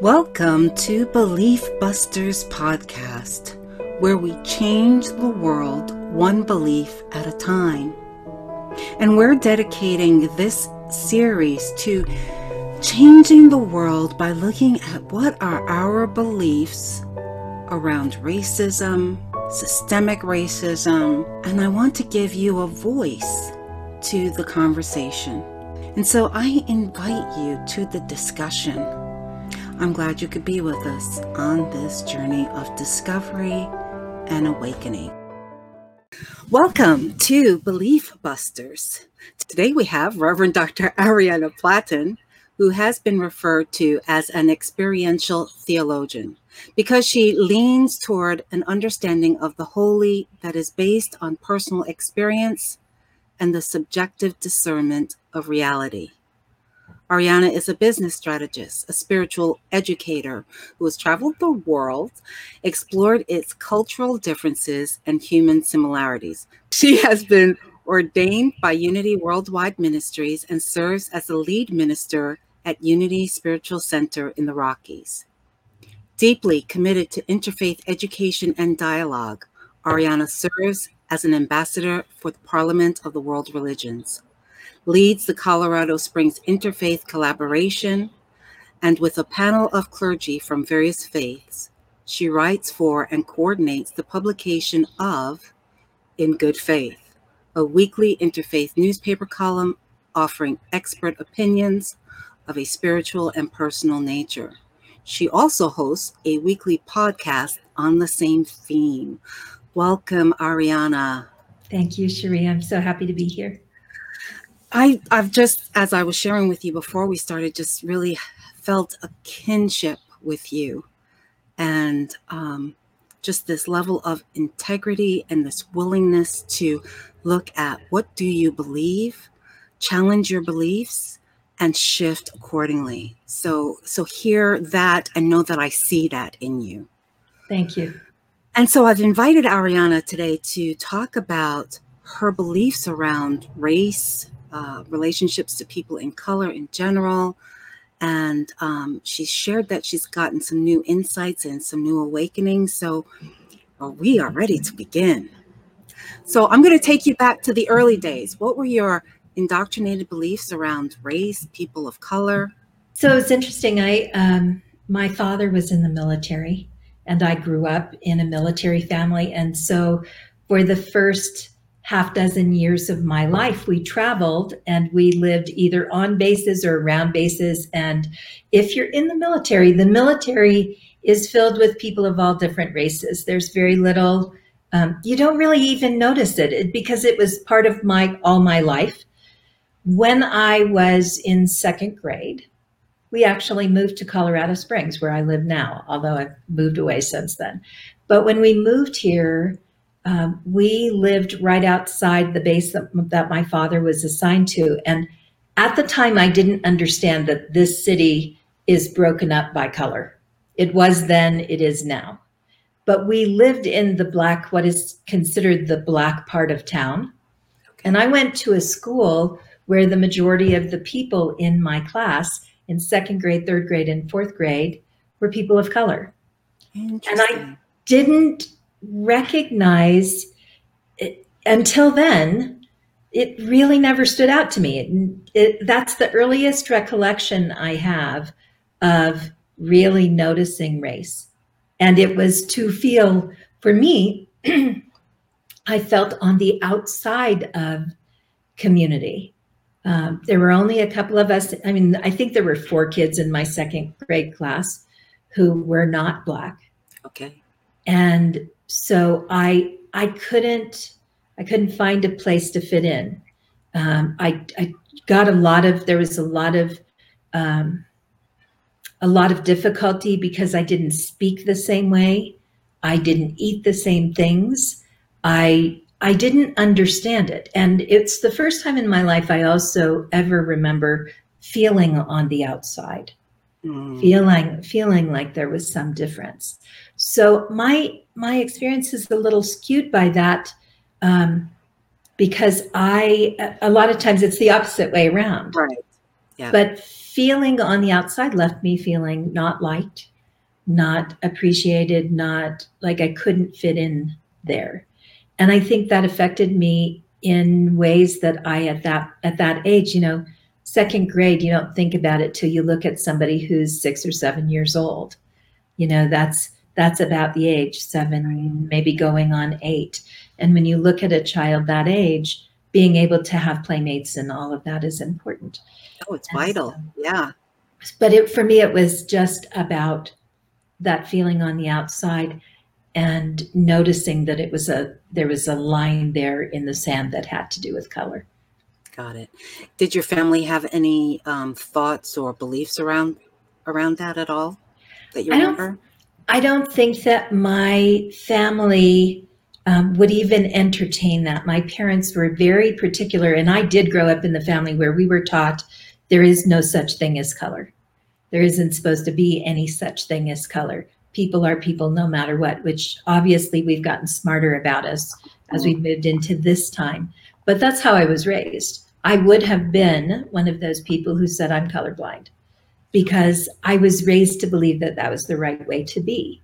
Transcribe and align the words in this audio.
Welcome 0.00 0.74
to 0.76 1.04
Belief 1.04 1.62
Busters 1.78 2.44
Podcast, 2.44 3.58
where 4.00 4.16
we 4.16 4.34
change 4.44 5.08
the 5.08 5.28
world 5.28 5.90
one 6.14 6.42
belief 6.42 7.02
at 7.12 7.26
a 7.26 7.32
time. 7.32 7.92
And 8.98 9.18
we're 9.18 9.34
dedicating 9.34 10.34
this 10.36 10.70
series 10.88 11.70
to 11.80 12.06
changing 12.80 13.50
the 13.50 13.58
world 13.58 14.16
by 14.16 14.32
looking 14.32 14.80
at 14.80 15.02
what 15.12 15.36
are 15.42 15.68
our 15.68 16.06
beliefs 16.06 17.02
around 17.68 18.14
racism, 18.22 19.18
systemic 19.52 20.20
racism, 20.20 21.26
and 21.46 21.60
I 21.60 21.68
want 21.68 21.94
to 21.96 22.04
give 22.04 22.32
you 22.32 22.60
a 22.60 22.66
voice 22.66 23.52
to 24.08 24.30
the 24.30 24.44
conversation. 24.44 25.42
And 25.94 26.06
so 26.06 26.30
I 26.32 26.64
invite 26.68 27.36
you 27.36 27.60
to 27.74 27.84
the 27.84 28.00
discussion. 28.08 28.99
I'm 29.80 29.94
glad 29.94 30.20
you 30.20 30.28
could 30.28 30.44
be 30.44 30.60
with 30.60 30.86
us 30.86 31.20
on 31.38 31.70
this 31.70 32.02
journey 32.02 32.46
of 32.48 32.76
discovery 32.76 33.66
and 34.26 34.46
awakening. 34.46 35.10
Welcome 36.50 37.16
to 37.20 37.60
Belief 37.60 38.12
Busters. 38.20 39.06
Today 39.48 39.72
we 39.72 39.86
have 39.86 40.20
Reverend 40.20 40.52
Dr. 40.52 40.92
Ahriana 40.98 41.58
Platten, 41.58 42.18
who 42.58 42.68
has 42.68 42.98
been 42.98 43.20
referred 43.20 43.72
to 43.72 44.02
as 44.06 44.28
an 44.28 44.50
experiential 44.50 45.46
theologian 45.46 46.36
because 46.76 47.06
she 47.06 47.34
leans 47.34 47.98
toward 47.98 48.44
an 48.52 48.64
understanding 48.66 49.38
of 49.38 49.56
the 49.56 49.64
holy 49.64 50.28
that 50.42 50.54
is 50.54 50.68
based 50.68 51.16
on 51.22 51.36
personal 51.36 51.84
experience 51.84 52.76
and 53.38 53.54
the 53.54 53.62
subjective 53.62 54.38
discernment 54.40 55.16
of 55.32 55.48
reality. 55.48 56.10
Ahriana 57.10 57.52
is 57.52 57.68
a 57.68 57.74
business 57.74 58.14
strategist, 58.14 58.88
a 58.88 58.92
spiritual 58.92 59.58
educator 59.72 60.44
who 60.78 60.84
has 60.84 60.96
traveled 60.96 61.34
the 61.40 61.50
world, 61.50 62.12
explored 62.62 63.24
its 63.26 63.52
cultural 63.52 64.16
differences 64.16 65.00
and 65.06 65.20
human 65.20 65.64
similarities. 65.64 66.46
She 66.70 66.96
has 67.02 67.24
been 67.24 67.58
ordained 67.84 68.52
by 68.62 68.72
Unity 68.72 69.16
Worldwide 69.16 69.76
Ministries 69.76 70.46
and 70.48 70.62
serves 70.62 71.08
as 71.08 71.26
the 71.26 71.36
lead 71.36 71.72
minister 71.72 72.38
at 72.64 72.80
Unity 72.80 73.26
Spiritual 73.26 73.80
Center 73.80 74.28
in 74.36 74.46
the 74.46 74.54
Rockies. 74.54 75.26
Deeply 76.16 76.62
committed 76.62 77.10
to 77.10 77.22
interfaith 77.22 77.80
education 77.88 78.54
and 78.56 78.78
dialogue, 78.78 79.46
Ahriana 79.84 80.28
serves 80.28 80.88
as 81.10 81.24
an 81.24 81.34
ambassador 81.34 82.04
for 82.14 82.30
the 82.30 82.38
Parliament 82.40 83.00
of 83.04 83.14
the 83.14 83.20
World 83.20 83.52
Religions, 83.52 84.22
leads 84.90 85.24
the 85.24 85.34
Colorado 85.34 85.96
Springs 85.96 86.40
Interfaith 86.48 87.06
Collaboration, 87.06 88.10
and 88.82 88.98
with 88.98 89.18
a 89.18 89.22
panel 89.24 89.68
of 89.68 89.92
clergy 89.92 90.40
from 90.40 90.66
various 90.66 91.06
faiths, 91.06 91.70
she 92.04 92.28
writes 92.28 92.72
for 92.72 93.06
and 93.12 93.24
coordinates 93.24 93.92
the 93.92 94.02
publication 94.02 94.84
of 94.98 95.52
In 96.18 96.36
Good 96.36 96.56
Faith, 96.56 97.14
a 97.54 97.64
weekly 97.64 98.16
interfaith 98.16 98.76
newspaper 98.76 99.26
column 99.26 99.76
offering 100.16 100.58
expert 100.72 101.14
opinions 101.20 101.96
of 102.48 102.58
a 102.58 102.64
spiritual 102.64 103.30
and 103.36 103.52
personal 103.52 104.00
nature. 104.00 104.54
She 105.04 105.28
also 105.28 105.68
hosts 105.68 106.14
a 106.24 106.38
weekly 106.38 106.82
podcast 106.88 107.60
on 107.76 108.00
the 108.00 108.08
same 108.08 108.44
theme. 108.44 109.20
Welcome, 109.74 110.34
Ahriana. 110.40 111.28
Thank 111.70 111.96
you, 111.96 112.08
Sheree. 112.08 112.50
I'm 112.50 112.60
so 112.60 112.80
happy 112.80 113.06
to 113.06 113.12
be 113.12 113.26
here. 113.26 113.60
I, 114.72 115.00
I've 115.10 115.30
just, 115.30 115.70
as 115.74 115.92
I 115.92 116.02
was 116.02 116.16
sharing 116.16 116.48
with 116.48 116.64
you 116.64 116.72
before 116.72 117.06
we 117.06 117.16
started, 117.16 117.54
just 117.54 117.82
really 117.82 118.18
felt 118.56 118.96
a 119.02 119.10
kinship 119.24 119.98
with 120.22 120.52
you 120.52 120.84
and 121.58 122.16
um, 122.28 122.76
just 123.22 123.46
this 123.46 123.66
level 123.66 124.00
of 124.00 124.22
integrity 124.34 125.24
and 125.28 125.44
this 125.44 125.66
willingness 125.74 126.42
to 126.42 126.82
look 127.24 127.50
at 127.58 127.80
what 127.90 128.14
do 128.14 128.24
you 128.24 128.52
believe, 128.52 129.28
challenge 129.78 130.30
your 130.30 130.42
beliefs, 130.42 131.18
and 131.58 131.76
shift 131.76 132.30
accordingly. 132.34 133.16
So, 133.26 133.78
so 133.84 134.04
hear 134.04 134.58
that 134.60 135.10
and 135.14 135.28
know 135.28 135.42
that 135.42 135.58
I 135.58 135.68
see 135.68 136.08
that 136.08 136.36
in 136.40 136.60
you. 136.60 136.88
Thank 137.48 137.76
you. 137.76 138.00
And 138.54 138.68
so 138.68 138.86
I've 138.86 139.00
invited 139.00 139.44
Ahriana 139.44 140.04
today 140.04 140.38
to 140.38 140.74
talk 140.74 141.16
about 141.16 141.78
her 142.02 142.32
beliefs 142.32 142.88
around 142.88 143.48
race, 143.54 144.30
uh, 144.52 144.84
relationships 144.88 145.54
to 145.56 145.64
people 145.64 145.96
in 145.96 146.12
color 146.12 146.50
in 146.50 146.68
general. 146.72 147.36
And 148.02 148.50
um, 148.60 149.02
shared 149.04 149.68
that 149.68 149.84
she's 149.84 150.06
gotten 150.06 150.40
some 150.40 150.64
new 150.64 150.82
insights 150.86 151.44
and 151.44 151.62
some 151.62 151.82
new 151.82 152.00
awakenings. 152.00 152.72
So 152.72 153.04
well, 153.78 153.92
we 153.92 154.18
are 154.18 154.30
ready 154.30 154.58
to 154.58 154.72
begin. 154.74 155.30
So 156.24 156.46
I'm 156.48 156.62
going 156.62 156.78
to 156.78 156.84
take 156.84 157.06
you 157.06 157.14
back 157.16 157.42
to 157.42 157.52
the 157.52 157.68
early 157.68 157.96
days. 157.96 158.38
What 158.38 158.56
were 158.56 158.64
your 158.64 159.02
indoctrinated 159.36 160.08
beliefs 160.08 160.52
around 160.52 160.96
race, 161.02 161.46
people 161.52 161.88
of 161.88 162.00
color? 162.00 162.52
So 162.94 163.16
it's 163.16 163.30
interesting. 163.30 163.80
I 163.80 164.10
um, 164.12 164.62
my 164.88 165.08
father 165.08 165.50
was 165.50 165.72
in 165.72 165.82
the 165.82 165.88
military, 165.88 166.68
and 167.06 167.22
I 167.22 167.34
grew 167.34 167.66
up 167.66 167.94
in 168.02 168.20
a 168.20 168.24
military 168.24 168.82
family. 168.82 169.32
And 169.32 169.56
so 169.56 170.02
for 170.48 170.62
the 170.62 170.76
first 170.76 171.50
half 171.90 172.14
dozen 172.14 172.52
years 172.52 172.88
of 172.88 173.02
my 173.02 173.26
life, 173.26 173.66
we 173.66 173.82
traveled 173.82 174.54
and 174.68 174.88
we 174.92 175.10
lived 175.10 175.50
either 175.56 175.92
on 175.92 176.16
bases 176.16 176.64
or 176.64 176.80
around 176.80 177.12
bases. 177.12 177.66
And 177.72 178.06
if 178.52 178.76
you're 178.76 178.90
in 178.90 179.08
the 179.08 179.16
military, 179.16 179.72
the 179.72 179.86
military 179.86 180.80
is 181.02 181.28
filled 181.28 181.58
with 181.58 181.80
people 181.80 182.06
of 182.06 182.20
all 182.20 182.36
different 182.36 182.72
races. 182.76 183.24
There's 183.24 183.52
very 183.52 183.74
little, 183.74 184.32
um, 184.72 185.00
you 185.02 185.16
don't 185.16 185.36
really 185.36 185.58
even 185.58 185.98
notice 185.98 186.38
it 186.38 186.72
because 186.72 187.04
it 187.04 187.18
was 187.18 187.40
part 187.40 187.66
of 187.66 187.82
my 187.82 188.16
all 188.22 188.38
my 188.38 188.60
life. 188.60 189.04
When 189.84 190.22
I 190.22 190.62
was 190.62 191.18
in 191.24 191.48
second 191.48 191.96
grade, 192.00 192.46
we 193.10 193.24
actually 193.24 193.66
moved 193.66 193.96
to 193.96 194.04
Colorado 194.04 194.54
Springs, 194.54 195.00
where 195.00 195.10
I 195.10 195.22
live 195.22 195.42
now, 195.42 195.82
although 195.88 196.14
I've 196.14 196.36
moved 196.48 196.78
away 196.78 197.00
since 197.00 197.34
then. 197.34 197.60
But 198.06 198.24
when 198.24 198.40
we 198.40 198.54
moved 198.54 198.96
here, 198.96 199.58
um, 200.04 200.40
we 200.44 200.90
lived 200.90 201.40
right 201.42 201.64
outside 201.64 202.32
the 202.32 202.40
base 202.40 202.72
that, 202.72 202.88
that 202.94 203.28
my 203.28 203.44
father 203.44 203.80
was 203.80 204.02
assigned 204.04 204.48
to. 204.48 204.80
And 204.86 205.06
at 205.56 205.76
the 205.76 205.82
time, 205.82 206.16
I 206.18 206.28
didn't 206.28 206.64
understand 206.64 207.26
that 207.26 207.52
this 207.52 207.84
city 207.84 208.38
is 208.66 208.88
broken 208.88 209.30
up 209.30 209.52
by 209.52 209.68
color. 209.68 210.18
It 210.56 210.74
was 210.74 211.06
then, 211.06 211.40
it 211.40 211.60
is 211.60 211.84
now. 211.84 212.20
But 212.86 213.06
we 213.06 213.26
lived 213.26 213.66
in 213.66 213.96
the 213.96 214.04
black, 214.04 214.52
what 214.52 214.64
is 214.64 214.98
considered 215.06 215.66
the 215.66 215.78
black 215.78 216.26
part 216.26 216.50
of 216.50 216.64
town. 216.64 217.12
And 217.84 217.96
I 217.98 218.06
went 218.06 218.34
to 218.36 218.54
a 218.54 218.60
school 218.60 219.38
where 219.66 219.86
the 219.86 219.96
majority 219.96 220.54
of 220.54 220.70
the 220.70 220.78
people 220.78 221.36
in 221.36 221.62
my 221.62 221.80
class 221.80 222.40
in 222.68 222.80
second 222.80 223.20
grade, 223.20 223.46
third 223.46 223.68
grade, 223.68 223.88
and 223.88 224.10
fourth 224.10 224.34
grade 224.34 224.82
were 225.18 225.28
people 225.28 225.58
of 225.58 225.70
color. 225.70 226.12
And 226.74 227.02
I 227.06 227.56
didn't 227.84 228.48
recognize 228.82 230.26
it, 230.98 231.26
until 231.46 231.90
then, 231.90 232.66
it 233.12 233.38
really 233.40 233.78
never 233.78 234.04
stood 234.04 234.28
out 234.28 234.50
to 234.52 234.60
me. 234.60 234.78
It, 234.78 235.30
it, 235.34 235.66
that's 235.66 235.96
the 235.96 236.10
earliest 236.12 236.70
recollection 236.70 237.52
I 237.52 237.74
have 237.76 238.32
of 238.82 239.30
really 239.58 240.08
noticing 240.08 240.80
race. 240.80 241.26
And 241.80 241.98
it 241.98 242.16
was 242.16 242.46
to 242.46 242.70
feel, 242.70 243.30
for 243.60 243.72
me, 243.72 244.28
I 245.66 245.78
felt 245.78 246.14
on 246.20 246.38
the 246.38 246.58
outside 246.62 247.50
of 247.54 247.84
community. 248.56 249.34
Um, 249.84 250.20
there 250.26 250.38
were 250.38 250.50
only 250.50 250.80
a 250.80 250.90
couple 250.90 251.18
of 251.18 251.30
us. 251.30 251.54
I 251.64 251.72
mean, 251.72 251.96
I 251.96 252.10
think 252.10 252.32
there 252.32 252.44
were 252.44 252.56
four 252.56 252.86
kids 252.86 253.18
in 253.18 253.30
my 253.30 253.44
second 253.44 253.94
grade 254.06 254.36
class 254.36 254.84
who 255.28 255.62
were 255.62 255.86
not 255.86 256.26
black. 256.26 256.58
Okay. 257.06 257.42
And 257.86 258.48
so 258.70 259.26
I 259.30 259.76
I 259.92 260.06
couldn't 260.06 260.94
I 261.38 261.42
couldn't 261.42 261.72
find 261.72 262.04
a 262.04 262.10
place 262.10 262.52
to 262.52 262.60
fit 262.60 262.84
in. 262.84 263.20
Um, 263.74 264.14
I 264.20 264.46
I 264.56 264.72
got 265.06 265.28
a 265.28 265.32
lot 265.32 265.64
of 265.64 265.86
there 265.86 265.98
was 265.98 266.18
a 266.18 266.22
lot 266.22 266.54
of 266.54 266.78
um, 267.32 267.84
a 269.00 269.08
lot 269.08 269.32
of 269.32 269.42
difficulty 269.42 270.16
because 270.16 270.54
I 270.54 270.62
didn't 270.62 270.92
speak 270.92 271.46
the 271.46 271.56
same 271.56 271.90
way. 271.90 272.36
I 272.84 272.96
didn't 272.96 273.34
eat 273.38 273.64
the 273.64 273.74
same 273.74 274.14
things. 274.14 274.84
I 275.24 275.82
I 276.00 276.12
didn't 276.12 276.56
understand 276.56 277.28
it. 277.28 277.48
And 277.56 277.80
it's 277.82 278.20
the 278.20 278.30
first 278.30 278.62
time 278.62 278.76
in 278.76 278.86
my 278.86 279.02
life 279.02 279.32
I 279.32 279.42
also 279.42 280.06
ever 280.12 280.42
remember 280.42 281.10
feeling 281.40 281.98
on 281.98 282.28
the 282.28 282.44
outside, 282.44 283.10
mm. 283.64 284.00
feeling 284.00 284.62
feeling 284.62 285.10
like 285.10 285.34
there 285.34 285.50
was 285.50 285.72
some 285.72 285.92
difference. 285.92 286.60
So 286.94 287.46
my 287.50 288.00
my 288.20 288.36
experience 288.36 288.92
is 288.92 289.10
a 289.10 289.16
little 289.16 289.42
skewed 289.42 289.90
by 289.90 290.10
that 290.10 290.54
um, 291.02 291.50
because 292.18 292.64
I 292.74 293.56
a 293.62 293.70
lot 293.70 293.88
of 293.90 293.98
times 293.98 294.22
it's 294.22 294.38
the 294.38 294.50
opposite 294.50 294.92
way 294.92 295.08
around. 295.08 295.54
Right. 295.54 295.78
Yeah. 296.36 296.52
But 296.52 296.78
feeling 296.78 297.60
on 297.60 297.80
the 297.80 297.92
outside 297.92 298.34
left 298.34 298.62
me 298.62 298.76
feeling 298.76 299.32
not 299.32 299.62
liked, 299.62 300.08
not 300.66 301.14
appreciated, 301.22 302.12
not 302.12 302.66
like 302.82 303.00
I 303.00 303.12
couldn't 303.12 303.56
fit 303.56 303.76
in 303.76 304.14
there. 304.44 304.86
And 305.38 305.50
I 305.50 305.58
think 305.58 305.88
that 305.88 306.04
affected 306.04 306.54
me 306.54 307.02
in 307.22 307.76
ways 307.76 308.20
that 308.20 308.46
I 308.46 308.68
at 308.68 308.82
that 308.82 309.10
at 309.24 309.38
that 309.38 309.66
age, 309.66 309.94
you 309.94 310.00
know, 310.02 310.24
second 310.64 311.10
grade, 311.10 311.42
you 311.42 311.50
don't 311.50 311.74
think 311.74 311.94
about 311.94 312.20
it 312.20 312.34
till 312.34 312.50
you 312.50 312.62
look 312.62 312.84
at 312.84 313.00
somebody 313.00 313.38
who's 313.44 313.80
six 313.80 314.04
or 314.04 314.12
seven 314.12 314.50
years 314.50 314.76
old. 314.76 315.16
You 315.78 315.86
know, 315.86 316.06
that's 316.06 316.50
that's 316.80 317.00
about 317.00 317.34
the 317.34 317.46
age, 317.46 317.78
seven, 317.78 318.66
maybe 318.70 318.94
going 318.94 319.34
on 319.34 319.58
eight. 319.60 320.00
And 320.38 320.54
when 320.54 320.64
you 320.64 320.78
look 320.78 321.02
at 321.02 321.12
a 321.12 321.22
child 321.22 321.66
that 321.66 321.86
age, 321.86 322.42
being 322.72 322.96
able 322.96 323.22
to 323.22 323.36
have 323.36 323.64
playmates 323.64 324.16
and 324.16 324.32
all 324.32 324.54
of 324.54 324.64
that 324.64 324.82
is 324.82 325.02
important. 325.02 325.60
Oh, 326.08 326.14
it's 326.14 326.32
vital. 326.32 326.70
So, 326.70 326.76
yeah. 326.96 327.32
But 327.98 328.14
it, 328.14 328.30
for 328.30 328.44
me, 328.44 328.60
it 328.60 328.72
was 328.72 329.04
just 329.04 329.46
about 329.54 330.10
that 330.80 331.06
feeling 331.06 331.42
on 331.42 331.58
the 331.58 331.68
outside 331.68 332.40
and 332.94 333.54
noticing 333.54 334.24
that 334.24 334.40
it 334.40 334.50
was 334.50 334.68
a 334.68 334.96
there 335.12 335.28
was 335.28 335.46
a 335.46 335.54
line 335.54 336.12
there 336.14 336.42
in 336.42 336.64
the 336.64 336.74
sand 336.74 337.12
that 337.12 337.26
had 337.26 337.50
to 337.50 337.60
do 337.60 337.74
with 337.74 337.90
color. 337.90 338.26
Got 338.96 339.16
it. 339.16 339.30
Did 339.76 339.94
your 339.94 340.02
family 340.02 340.44
have 340.44 340.66
any 340.72 341.20
um, 341.26 341.54
thoughts 341.54 342.16
or 342.16 342.32
beliefs 342.32 342.80
around 342.80 343.16
around 343.66 343.98
that 343.98 344.16
at 344.16 344.30
all 344.30 344.58
that 345.12 345.24
you 345.24 345.32
remember? 345.32 345.78
I 346.30 346.38
don't, 346.38 346.72
think 346.72 347.02
that 347.02 347.32
my 347.32 348.08
family 348.24 349.26
um, 349.66 349.94
would 349.94 350.12
even 350.12 350.46
entertain 350.52 351.24
that. 351.24 351.44
My 351.44 351.62
parents 351.62 352.14
were 352.14 352.30
very 352.30 352.72
particular, 352.74 353.32
and 353.32 353.50
I 353.50 353.62
did 353.62 353.90
grow 353.90 354.06
up 354.06 354.24
in 354.24 354.32
the 354.32 354.40
family 354.40 354.76
where 354.76 354.92
we 354.92 355.06
were 355.06 355.24
taught 355.24 355.64
there 356.08 356.22
is 356.22 356.46
no 356.46 356.60
such 356.60 356.98
thing 356.98 357.18
as 357.18 357.34
color. 357.34 357.72
There 358.30 358.42
isn't 358.42 358.74
supposed 358.74 359.04
to 359.06 359.10
be 359.10 359.44
any 359.44 359.66
such 359.66 360.04
thing 360.04 360.30
as 360.30 360.46
color. 360.46 360.86
People 361.14 361.44
are 361.44 361.56
people 361.56 361.90
no 361.90 362.06
matter 362.06 362.36
what, 362.36 362.62
which 362.62 362.96
obviously 363.08 363.62
we've 363.62 363.82
gotten 363.82 364.06
smarter 364.06 364.54
about 364.54 364.86
us 364.86 365.12
as 365.52 365.64
we've 365.64 365.82
moved 365.82 366.06
into 366.06 366.36
this 366.36 366.70
time. 366.70 367.12
But 367.44 367.58
that's 367.58 367.80
how 367.80 367.94
I 367.94 368.04
was 368.04 368.28
raised. 368.28 368.88
I 369.02 369.16
would 369.16 369.42
have 369.42 369.72
been 369.72 370.28
one 370.30 370.46
of 370.46 370.60
those 370.60 370.80
people 370.82 371.16
who 371.16 371.26
said 371.26 371.50
I'm 371.50 371.68
colorblind 371.68 372.28
because 372.92 373.48
I 373.62 373.76
was 373.76 374.06
raised 374.06 374.40
to 374.40 374.46
believe 374.46 374.80
that 374.80 374.96
that 374.96 375.10
was 375.10 375.24
the 375.24 375.36
right 375.36 375.66
way 375.66 375.84
to 375.84 376.00
be. 376.00 376.40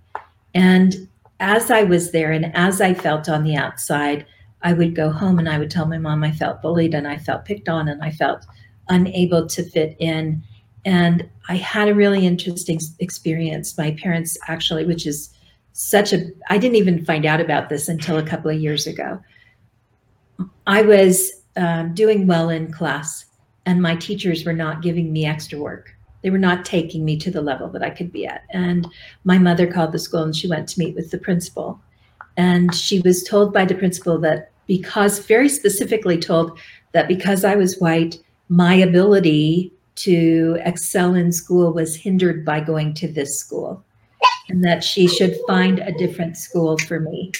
And 0.53 1.07
as 1.39 1.69
I 1.69 1.83
was 1.83 2.11
there 2.11 2.31
and 2.31 2.55
as 2.55 2.81
I 2.81 2.93
felt 2.93 3.29
on 3.29 3.43
the 3.43 3.55
outside, 3.55 4.25
I 4.63 4.73
would 4.73 4.95
go 4.95 5.11
home 5.11 5.39
and 5.39 5.47
I 5.47 5.59
would 5.59 5.69
tell 5.69 5.85
my 5.85 5.97
mom 5.97 6.23
I 6.23 6.31
felt 6.31 6.61
bullied 6.61 6.93
and 6.93 7.07
I 7.07 7.17
felt 7.17 7.45
picked 7.45 7.69
on 7.69 7.87
and 7.87 8.03
I 8.03 8.11
felt 8.11 8.45
unable 8.89 9.45
to 9.47 9.63
fit 9.63 9.95
in. 9.99 10.41
And 10.85 11.29
I 11.49 11.57
had 11.57 11.89
a 11.89 11.95
really 11.95 12.25
interesting 12.25 12.79
experience. 12.99 13.77
My 13.77 13.91
parents 13.91 14.37
actually, 14.47 14.85
which 14.85 15.05
is 15.05 15.29
such 15.73 16.11
a, 16.13 16.25
I 16.49 16.57
didn't 16.57 16.77
even 16.77 17.05
find 17.05 17.25
out 17.25 17.41
about 17.41 17.69
this 17.69 17.87
until 17.87 18.17
a 18.17 18.25
couple 18.25 18.49
of 18.49 18.59
years 18.59 18.87
ago. 18.87 19.21
I 20.65 20.81
was 20.81 21.31
um, 21.55 21.93
doing 21.93 22.25
well 22.25 22.49
in 22.49 22.71
class 22.71 23.25
and 23.65 23.81
my 23.81 23.95
teachers 23.95 24.45
were 24.45 24.53
not 24.53 24.81
giving 24.81 25.11
me 25.11 25.25
extra 25.25 25.59
work 25.59 25.96
they 26.27 26.31
were 26.31 26.37
not 26.37 26.65
taking 26.65 27.05
me 27.05 27.15
to 27.15 27.31
the 27.31 27.39
level 27.39 27.69
that 27.69 27.81
I 27.81 27.89
could 27.89 28.11
be 28.11 28.27
at. 28.27 28.43
And 28.49 28.85
my 29.23 29.37
mother 29.37 29.65
called 29.65 29.93
the 29.93 29.97
school 29.97 30.23
and 30.23 30.35
she 30.35 30.45
went 30.45 30.67
to 30.67 30.79
meet 30.79 30.93
with 30.93 31.09
the 31.09 31.17
principal. 31.17 31.79
And 32.35 32.75
she 32.75 32.99
was 32.99 33.23
told 33.23 33.53
by 33.53 33.63
the 33.63 33.75
principal 33.75 34.19
that 34.19 34.51
because, 34.67 35.19
very 35.19 35.47
specifically 35.47 36.17
told 36.17 36.59
that 36.91 37.07
because 37.07 37.45
I 37.45 37.55
was 37.55 37.79
white, 37.79 38.19
my 38.49 38.73
ability 38.73 39.71
to 39.95 40.57
excel 40.65 41.15
in 41.15 41.31
school 41.31 41.71
was 41.71 41.95
hindered 41.95 42.43
by 42.43 42.59
going 42.59 42.93
to 42.95 43.07
this 43.07 43.39
school 43.39 43.81
and 44.49 44.61
that 44.65 44.83
she 44.83 45.07
should 45.07 45.37
find 45.47 45.79
a 45.79 45.93
different 45.93 46.35
school 46.35 46.77
for 46.77 46.99
me. 46.99 47.31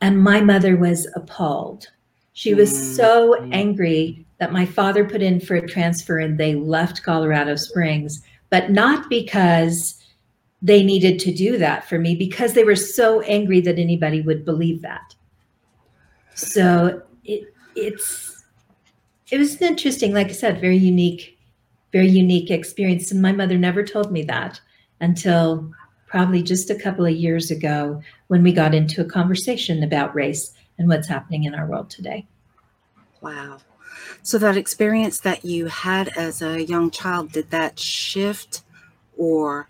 And 0.00 0.22
my 0.22 0.40
mother 0.40 0.76
was 0.76 1.08
appalled. 1.16 1.88
She 2.34 2.54
was 2.54 2.70
mm. 2.70 2.94
so 2.94 3.34
angry 3.50 4.24
that 4.38 4.52
my 4.52 4.66
father 4.66 5.04
put 5.04 5.20
in 5.20 5.40
for 5.40 5.56
a 5.56 5.66
transfer 5.66 6.18
and 6.18 6.38
they 6.38 6.54
left 6.54 7.02
Colorado 7.02 7.56
Springs, 7.56 8.22
but 8.50 8.70
not 8.70 9.08
because 9.08 10.02
they 10.62 10.82
needed 10.82 11.18
to 11.20 11.32
do 11.32 11.58
that 11.58 11.88
for 11.88 11.98
me, 11.98 12.14
because 12.14 12.54
they 12.54 12.64
were 12.64 12.76
so 12.76 13.20
angry 13.22 13.60
that 13.60 13.78
anybody 13.78 14.20
would 14.20 14.44
believe 14.44 14.82
that. 14.82 15.14
So 16.34 17.02
it 17.24 17.52
it's 17.74 18.44
it 19.30 19.38
was 19.38 19.60
an 19.60 19.68
interesting, 19.68 20.12
like 20.12 20.28
I 20.28 20.32
said, 20.32 20.60
very 20.60 20.76
unique, 20.76 21.38
very 21.92 22.08
unique 22.08 22.50
experience. 22.50 23.10
And 23.10 23.20
my 23.20 23.32
mother 23.32 23.58
never 23.58 23.82
told 23.82 24.12
me 24.12 24.22
that 24.24 24.60
until 25.00 25.70
probably 26.06 26.42
just 26.42 26.70
a 26.70 26.74
couple 26.74 27.04
of 27.04 27.12
years 27.12 27.50
ago 27.50 28.00
when 28.28 28.42
we 28.42 28.52
got 28.52 28.74
into 28.74 29.00
a 29.00 29.04
conversation 29.04 29.82
about 29.82 30.14
race 30.14 30.52
and 30.78 30.88
what's 30.88 31.08
happening 31.08 31.44
in 31.44 31.54
our 31.54 31.66
world 31.66 31.90
today. 31.90 32.26
Wow. 33.20 33.58
So 34.22 34.38
that 34.38 34.56
experience 34.56 35.20
that 35.20 35.44
you 35.44 35.66
had 35.66 36.08
as 36.16 36.42
a 36.42 36.64
young 36.64 36.90
child, 36.90 37.32
did 37.32 37.50
that 37.50 37.78
shift 37.78 38.62
or 39.16 39.68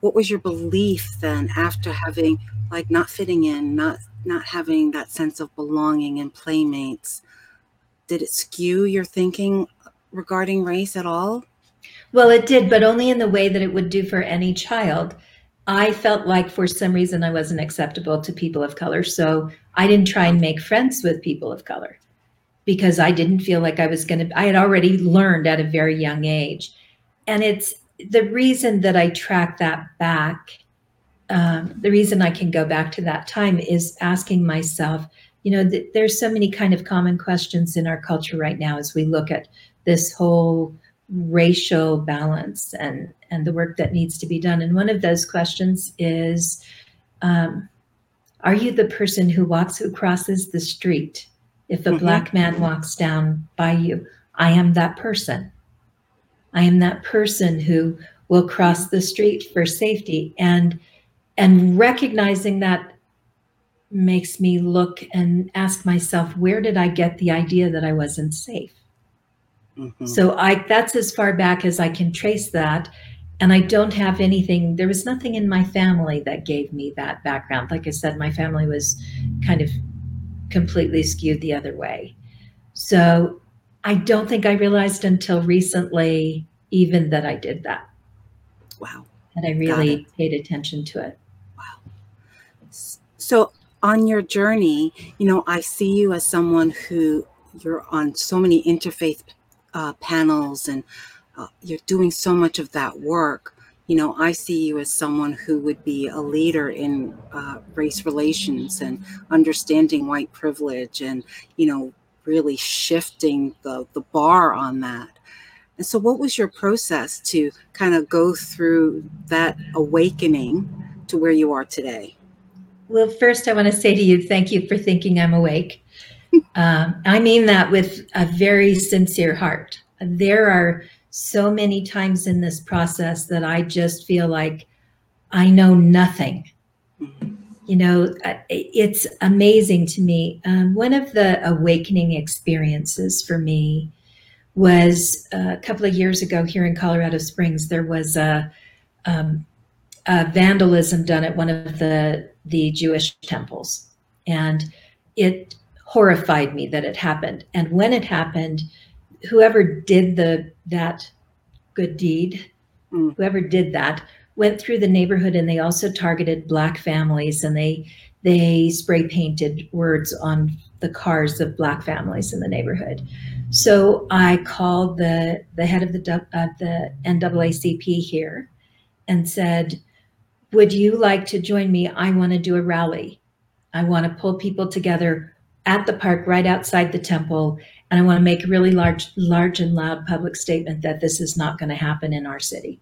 what 0.00 0.14
was 0.14 0.30
your 0.30 0.38
belief 0.38 1.16
then 1.20 1.48
after 1.56 1.92
having 1.92 2.38
like 2.70 2.90
not 2.90 3.10
fitting 3.10 3.44
in, 3.44 3.74
not 3.74 3.98
not 4.24 4.44
having 4.44 4.90
that 4.90 5.10
sense 5.10 5.40
of 5.40 5.54
belonging 5.56 6.20
and 6.20 6.32
playmates? 6.32 7.22
Did 8.06 8.22
it 8.22 8.32
skew 8.32 8.84
your 8.84 9.04
thinking 9.04 9.66
regarding 10.12 10.64
race 10.64 10.96
at 10.96 11.06
all? 11.06 11.44
Well, 12.12 12.30
it 12.30 12.46
did, 12.46 12.70
but 12.70 12.82
only 12.82 13.10
in 13.10 13.18
the 13.18 13.28
way 13.28 13.48
that 13.48 13.62
it 13.62 13.72
would 13.72 13.90
do 13.90 14.02
for 14.02 14.22
any 14.22 14.54
child. 14.54 15.14
I 15.66 15.92
felt 15.92 16.26
like 16.26 16.48
for 16.48 16.66
some 16.66 16.94
reason 16.94 17.22
I 17.22 17.30
wasn't 17.30 17.60
acceptable 17.60 18.20
to 18.22 18.32
people 18.32 18.62
of 18.62 18.76
color, 18.76 19.04
so 19.04 19.50
I 19.74 19.86
didn't 19.86 20.08
try 20.08 20.26
and 20.26 20.40
make 20.40 20.60
friends 20.60 21.02
with 21.04 21.20
people 21.20 21.52
of 21.52 21.66
color 21.66 21.98
because 22.68 22.98
I 22.98 23.12
didn't 23.12 23.38
feel 23.38 23.62
like 23.62 23.80
I 23.80 23.86
was 23.86 24.04
going 24.04 24.28
to, 24.28 24.38
I 24.38 24.44
had 24.44 24.54
already 24.54 24.98
learned 24.98 25.46
at 25.46 25.58
a 25.58 25.64
very 25.64 25.96
young 25.98 26.26
age. 26.26 26.70
And 27.26 27.42
it's 27.42 27.72
the 28.10 28.24
reason 28.24 28.82
that 28.82 28.94
I 28.94 29.08
track 29.08 29.56
that 29.56 29.86
back. 29.98 30.50
Um, 31.30 31.74
the 31.80 31.90
reason 31.90 32.20
I 32.20 32.30
can 32.30 32.50
go 32.50 32.66
back 32.66 32.92
to 32.92 33.00
that 33.04 33.26
time 33.26 33.58
is 33.58 33.96
asking 34.02 34.44
myself, 34.44 35.06
you 35.44 35.50
know, 35.50 35.66
th- 35.66 35.86
there's 35.94 36.20
so 36.20 36.30
many 36.30 36.50
kind 36.50 36.74
of 36.74 36.84
common 36.84 37.16
questions 37.16 37.74
in 37.74 37.86
our 37.86 38.02
culture 38.02 38.36
right 38.36 38.58
now 38.58 38.76
as 38.76 38.94
we 38.94 39.06
look 39.06 39.30
at 39.30 39.48
this 39.86 40.12
whole 40.12 40.74
racial 41.08 41.96
balance 41.96 42.74
and 42.74 43.14
and 43.30 43.46
the 43.46 43.52
work 43.54 43.78
that 43.78 43.94
needs 43.94 44.18
to 44.18 44.26
be 44.26 44.38
done. 44.38 44.60
And 44.60 44.74
one 44.74 44.90
of 44.90 45.00
those 45.00 45.24
questions 45.24 45.94
is, 45.98 46.62
um, 47.22 47.66
are 48.40 48.54
you 48.54 48.72
the 48.72 48.84
person 48.88 49.30
who 49.30 49.46
walks 49.46 49.78
who 49.78 49.90
crosses 49.90 50.50
the 50.50 50.60
street 50.60 51.28
if 51.68 51.80
a 51.80 51.90
mm-hmm. 51.90 51.98
black 51.98 52.32
man 52.34 52.60
walks 52.60 52.94
down 52.94 53.48
by 53.56 53.72
you, 53.72 54.06
I 54.34 54.50
am 54.50 54.72
that 54.74 54.96
person. 54.96 55.52
I 56.54 56.62
am 56.62 56.78
that 56.78 57.02
person 57.02 57.60
who 57.60 57.98
will 58.28 58.48
cross 58.48 58.88
the 58.88 59.00
street 59.00 59.44
for 59.52 59.66
safety. 59.66 60.34
And 60.38 60.78
and 61.36 61.78
recognizing 61.78 62.60
that 62.60 62.92
makes 63.90 64.40
me 64.40 64.58
look 64.58 65.04
and 65.12 65.50
ask 65.54 65.86
myself, 65.86 66.36
where 66.36 66.60
did 66.60 66.76
I 66.76 66.88
get 66.88 67.18
the 67.18 67.30
idea 67.30 67.70
that 67.70 67.84
I 67.84 67.92
wasn't 67.92 68.34
safe? 68.34 68.72
Mm-hmm. 69.76 70.06
So 70.06 70.36
I 70.36 70.66
that's 70.68 70.96
as 70.96 71.14
far 71.14 71.32
back 71.34 71.64
as 71.64 71.78
I 71.80 71.88
can 71.88 72.12
trace 72.12 72.50
that. 72.50 72.88
And 73.40 73.52
I 73.52 73.60
don't 73.60 73.94
have 73.94 74.20
anything, 74.20 74.74
there 74.74 74.88
was 74.88 75.04
nothing 75.04 75.36
in 75.36 75.48
my 75.48 75.62
family 75.62 76.20
that 76.26 76.44
gave 76.44 76.72
me 76.72 76.92
that 76.96 77.22
background. 77.22 77.70
Like 77.70 77.86
I 77.86 77.90
said, 77.90 78.18
my 78.18 78.32
family 78.32 78.66
was 78.66 79.00
kind 79.46 79.60
of 79.60 79.70
completely 80.50 81.02
skewed 81.02 81.40
the 81.40 81.54
other 81.54 81.76
way. 81.76 82.16
So 82.74 83.40
I 83.84 83.94
don't 83.94 84.28
think 84.28 84.46
I 84.46 84.52
realized 84.52 85.04
until 85.04 85.42
recently, 85.42 86.46
even 86.70 87.10
that 87.10 87.26
I 87.26 87.36
did 87.36 87.62
that. 87.64 87.88
Wow. 88.80 89.04
And 89.36 89.46
I 89.46 89.50
really 89.50 90.06
paid 90.16 90.32
attention 90.32 90.84
to 90.86 91.06
it. 91.06 91.18
Wow. 91.56 91.64
So 93.18 93.52
on 93.82 94.06
your 94.06 94.22
journey, 94.22 94.92
you 95.18 95.26
know, 95.26 95.44
I 95.46 95.60
see 95.60 95.96
you 95.96 96.12
as 96.12 96.24
someone 96.24 96.70
who 96.70 97.26
you're 97.60 97.86
on 97.90 98.14
so 98.14 98.38
many 98.38 98.62
interfaith 98.64 99.22
uh, 99.74 99.92
panels 99.94 100.68
and 100.68 100.82
uh, 101.36 101.46
you're 101.62 101.78
doing 101.86 102.10
so 102.10 102.34
much 102.34 102.58
of 102.58 102.72
that 102.72 103.00
work 103.00 103.54
you 103.88 103.96
know, 103.96 104.14
I 104.18 104.32
see 104.32 104.66
you 104.66 104.78
as 104.78 104.92
someone 104.92 105.32
who 105.32 105.58
would 105.60 105.82
be 105.82 106.08
a 106.08 106.20
leader 106.20 106.68
in 106.68 107.16
uh, 107.32 107.58
race 107.74 108.04
relations 108.04 108.82
and 108.82 109.02
understanding 109.30 110.06
white 110.06 110.30
privilege 110.30 111.00
and, 111.00 111.24
you 111.56 111.66
know, 111.66 111.92
really 112.26 112.56
shifting 112.56 113.54
the, 113.62 113.86
the 113.94 114.02
bar 114.02 114.52
on 114.52 114.80
that. 114.80 115.08
And 115.78 115.86
so, 115.86 115.98
what 115.98 116.18
was 116.18 116.36
your 116.36 116.48
process 116.48 117.18
to 117.30 117.50
kind 117.72 117.94
of 117.94 118.08
go 118.10 118.34
through 118.34 119.08
that 119.28 119.56
awakening 119.74 120.68
to 121.06 121.16
where 121.16 121.32
you 121.32 121.52
are 121.52 121.64
today? 121.64 122.14
Well, 122.88 123.08
first, 123.08 123.48
I 123.48 123.54
want 123.54 123.68
to 123.68 123.72
say 123.72 123.94
to 123.94 124.02
you, 124.02 124.22
thank 124.22 124.52
you 124.52 124.66
for 124.66 124.76
thinking 124.76 125.18
I'm 125.18 125.32
awake. 125.32 125.82
um, 126.56 127.00
I 127.06 127.20
mean 127.20 127.46
that 127.46 127.70
with 127.70 128.06
a 128.14 128.26
very 128.26 128.74
sincere 128.74 129.34
heart. 129.34 129.80
There 130.00 130.50
are 130.50 130.84
so 131.10 131.50
many 131.50 131.82
times 131.82 132.26
in 132.26 132.40
this 132.40 132.60
process 132.60 133.26
that 133.26 133.44
I 133.44 133.62
just 133.62 134.06
feel 134.06 134.28
like 134.28 134.66
I 135.30 135.50
know 135.50 135.74
nothing. 135.74 136.50
You 137.66 137.76
know, 137.76 138.14
it's 138.48 139.06
amazing 139.20 139.86
to 139.86 140.00
me. 140.00 140.40
Um, 140.46 140.74
one 140.74 140.94
of 140.94 141.12
the 141.12 141.46
awakening 141.46 142.12
experiences 142.12 143.22
for 143.22 143.38
me 143.38 143.92
was 144.54 145.28
uh, 145.32 145.52
a 145.52 145.56
couple 145.58 145.84
of 145.84 145.94
years 145.94 146.22
ago 146.22 146.44
here 146.44 146.64
in 146.64 146.74
Colorado 146.74 147.18
Springs. 147.18 147.68
There 147.68 147.84
was 147.84 148.16
a, 148.16 148.50
um, 149.04 149.46
a 150.06 150.26
vandalism 150.26 151.04
done 151.04 151.24
at 151.24 151.36
one 151.36 151.50
of 151.50 151.78
the 151.78 152.30
the 152.46 152.70
Jewish 152.70 153.14
temples, 153.20 153.88
and 154.26 154.64
it 155.16 155.54
horrified 155.84 156.54
me 156.54 156.66
that 156.68 156.84
it 156.84 156.96
happened. 156.96 157.44
And 157.52 157.70
when 157.70 157.92
it 157.92 158.04
happened, 158.04 158.62
whoever 159.28 159.62
did 159.62 160.16
the 160.16 160.52
that 160.66 161.10
good 161.74 161.96
deed, 161.96 162.50
mm. 162.92 163.14
whoever 163.16 163.40
did 163.40 163.72
that, 163.72 164.02
went 164.36 164.60
through 164.60 164.78
the 164.78 164.88
neighborhood 164.88 165.34
and 165.34 165.48
they 165.48 165.58
also 165.58 165.90
targeted 165.90 166.48
black 166.48 166.78
families 166.78 167.42
and 167.42 167.56
they 167.56 167.86
they 168.22 168.68
spray 168.70 169.06
painted 169.06 169.68
words 169.72 170.12
on 170.14 170.56
the 170.80 170.88
cars 170.88 171.40
of 171.40 171.56
black 171.56 171.82
families 171.82 172.32
in 172.32 172.40
the 172.40 172.48
neighborhood. 172.48 173.06
So 173.50 174.06
I 174.10 174.38
called 174.38 174.98
the 174.98 175.44
the 175.56 175.66
head 175.66 175.82
of 175.82 175.92
the 175.92 176.26
uh, 176.32 176.48
the 176.58 176.92
NAACP 177.04 177.82
here 177.82 178.50
and 179.06 179.28
said, 179.28 179.80
"Would 180.52 180.72
you 180.72 180.96
like 180.96 181.26
to 181.26 181.40
join 181.40 181.72
me? 181.72 181.88
I 181.88 182.10
want 182.10 182.32
to 182.32 182.38
do 182.38 182.56
a 182.56 182.62
rally. 182.62 183.20
I 183.72 183.84
want 183.84 184.06
to 184.06 184.20
pull 184.20 184.34
people 184.34 184.68
together 184.68 185.36
at 185.66 185.86
the 185.86 185.92
park 185.92 186.26
right 186.26 186.46
outside 186.46 186.92
the 186.92 186.98
temple 186.98 187.58
and 187.90 188.00
I 188.00 188.04
want 188.04 188.18
to 188.18 188.24
make 188.24 188.44
a 188.44 188.48
really 188.48 188.70
large 188.70 189.08
large 189.16 189.60
and 189.60 189.74
loud 189.74 190.06
public 190.06 190.36
statement 190.36 190.82
that 190.82 191.00
this 191.00 191.20
is 191.20 191.36
not 191.36 191.58
going 191.58 191.70
to 191.70 191.74
happen 191.74 192.12
in 192.12 192.26
our 192.26 192.40
city." 192.40 192.80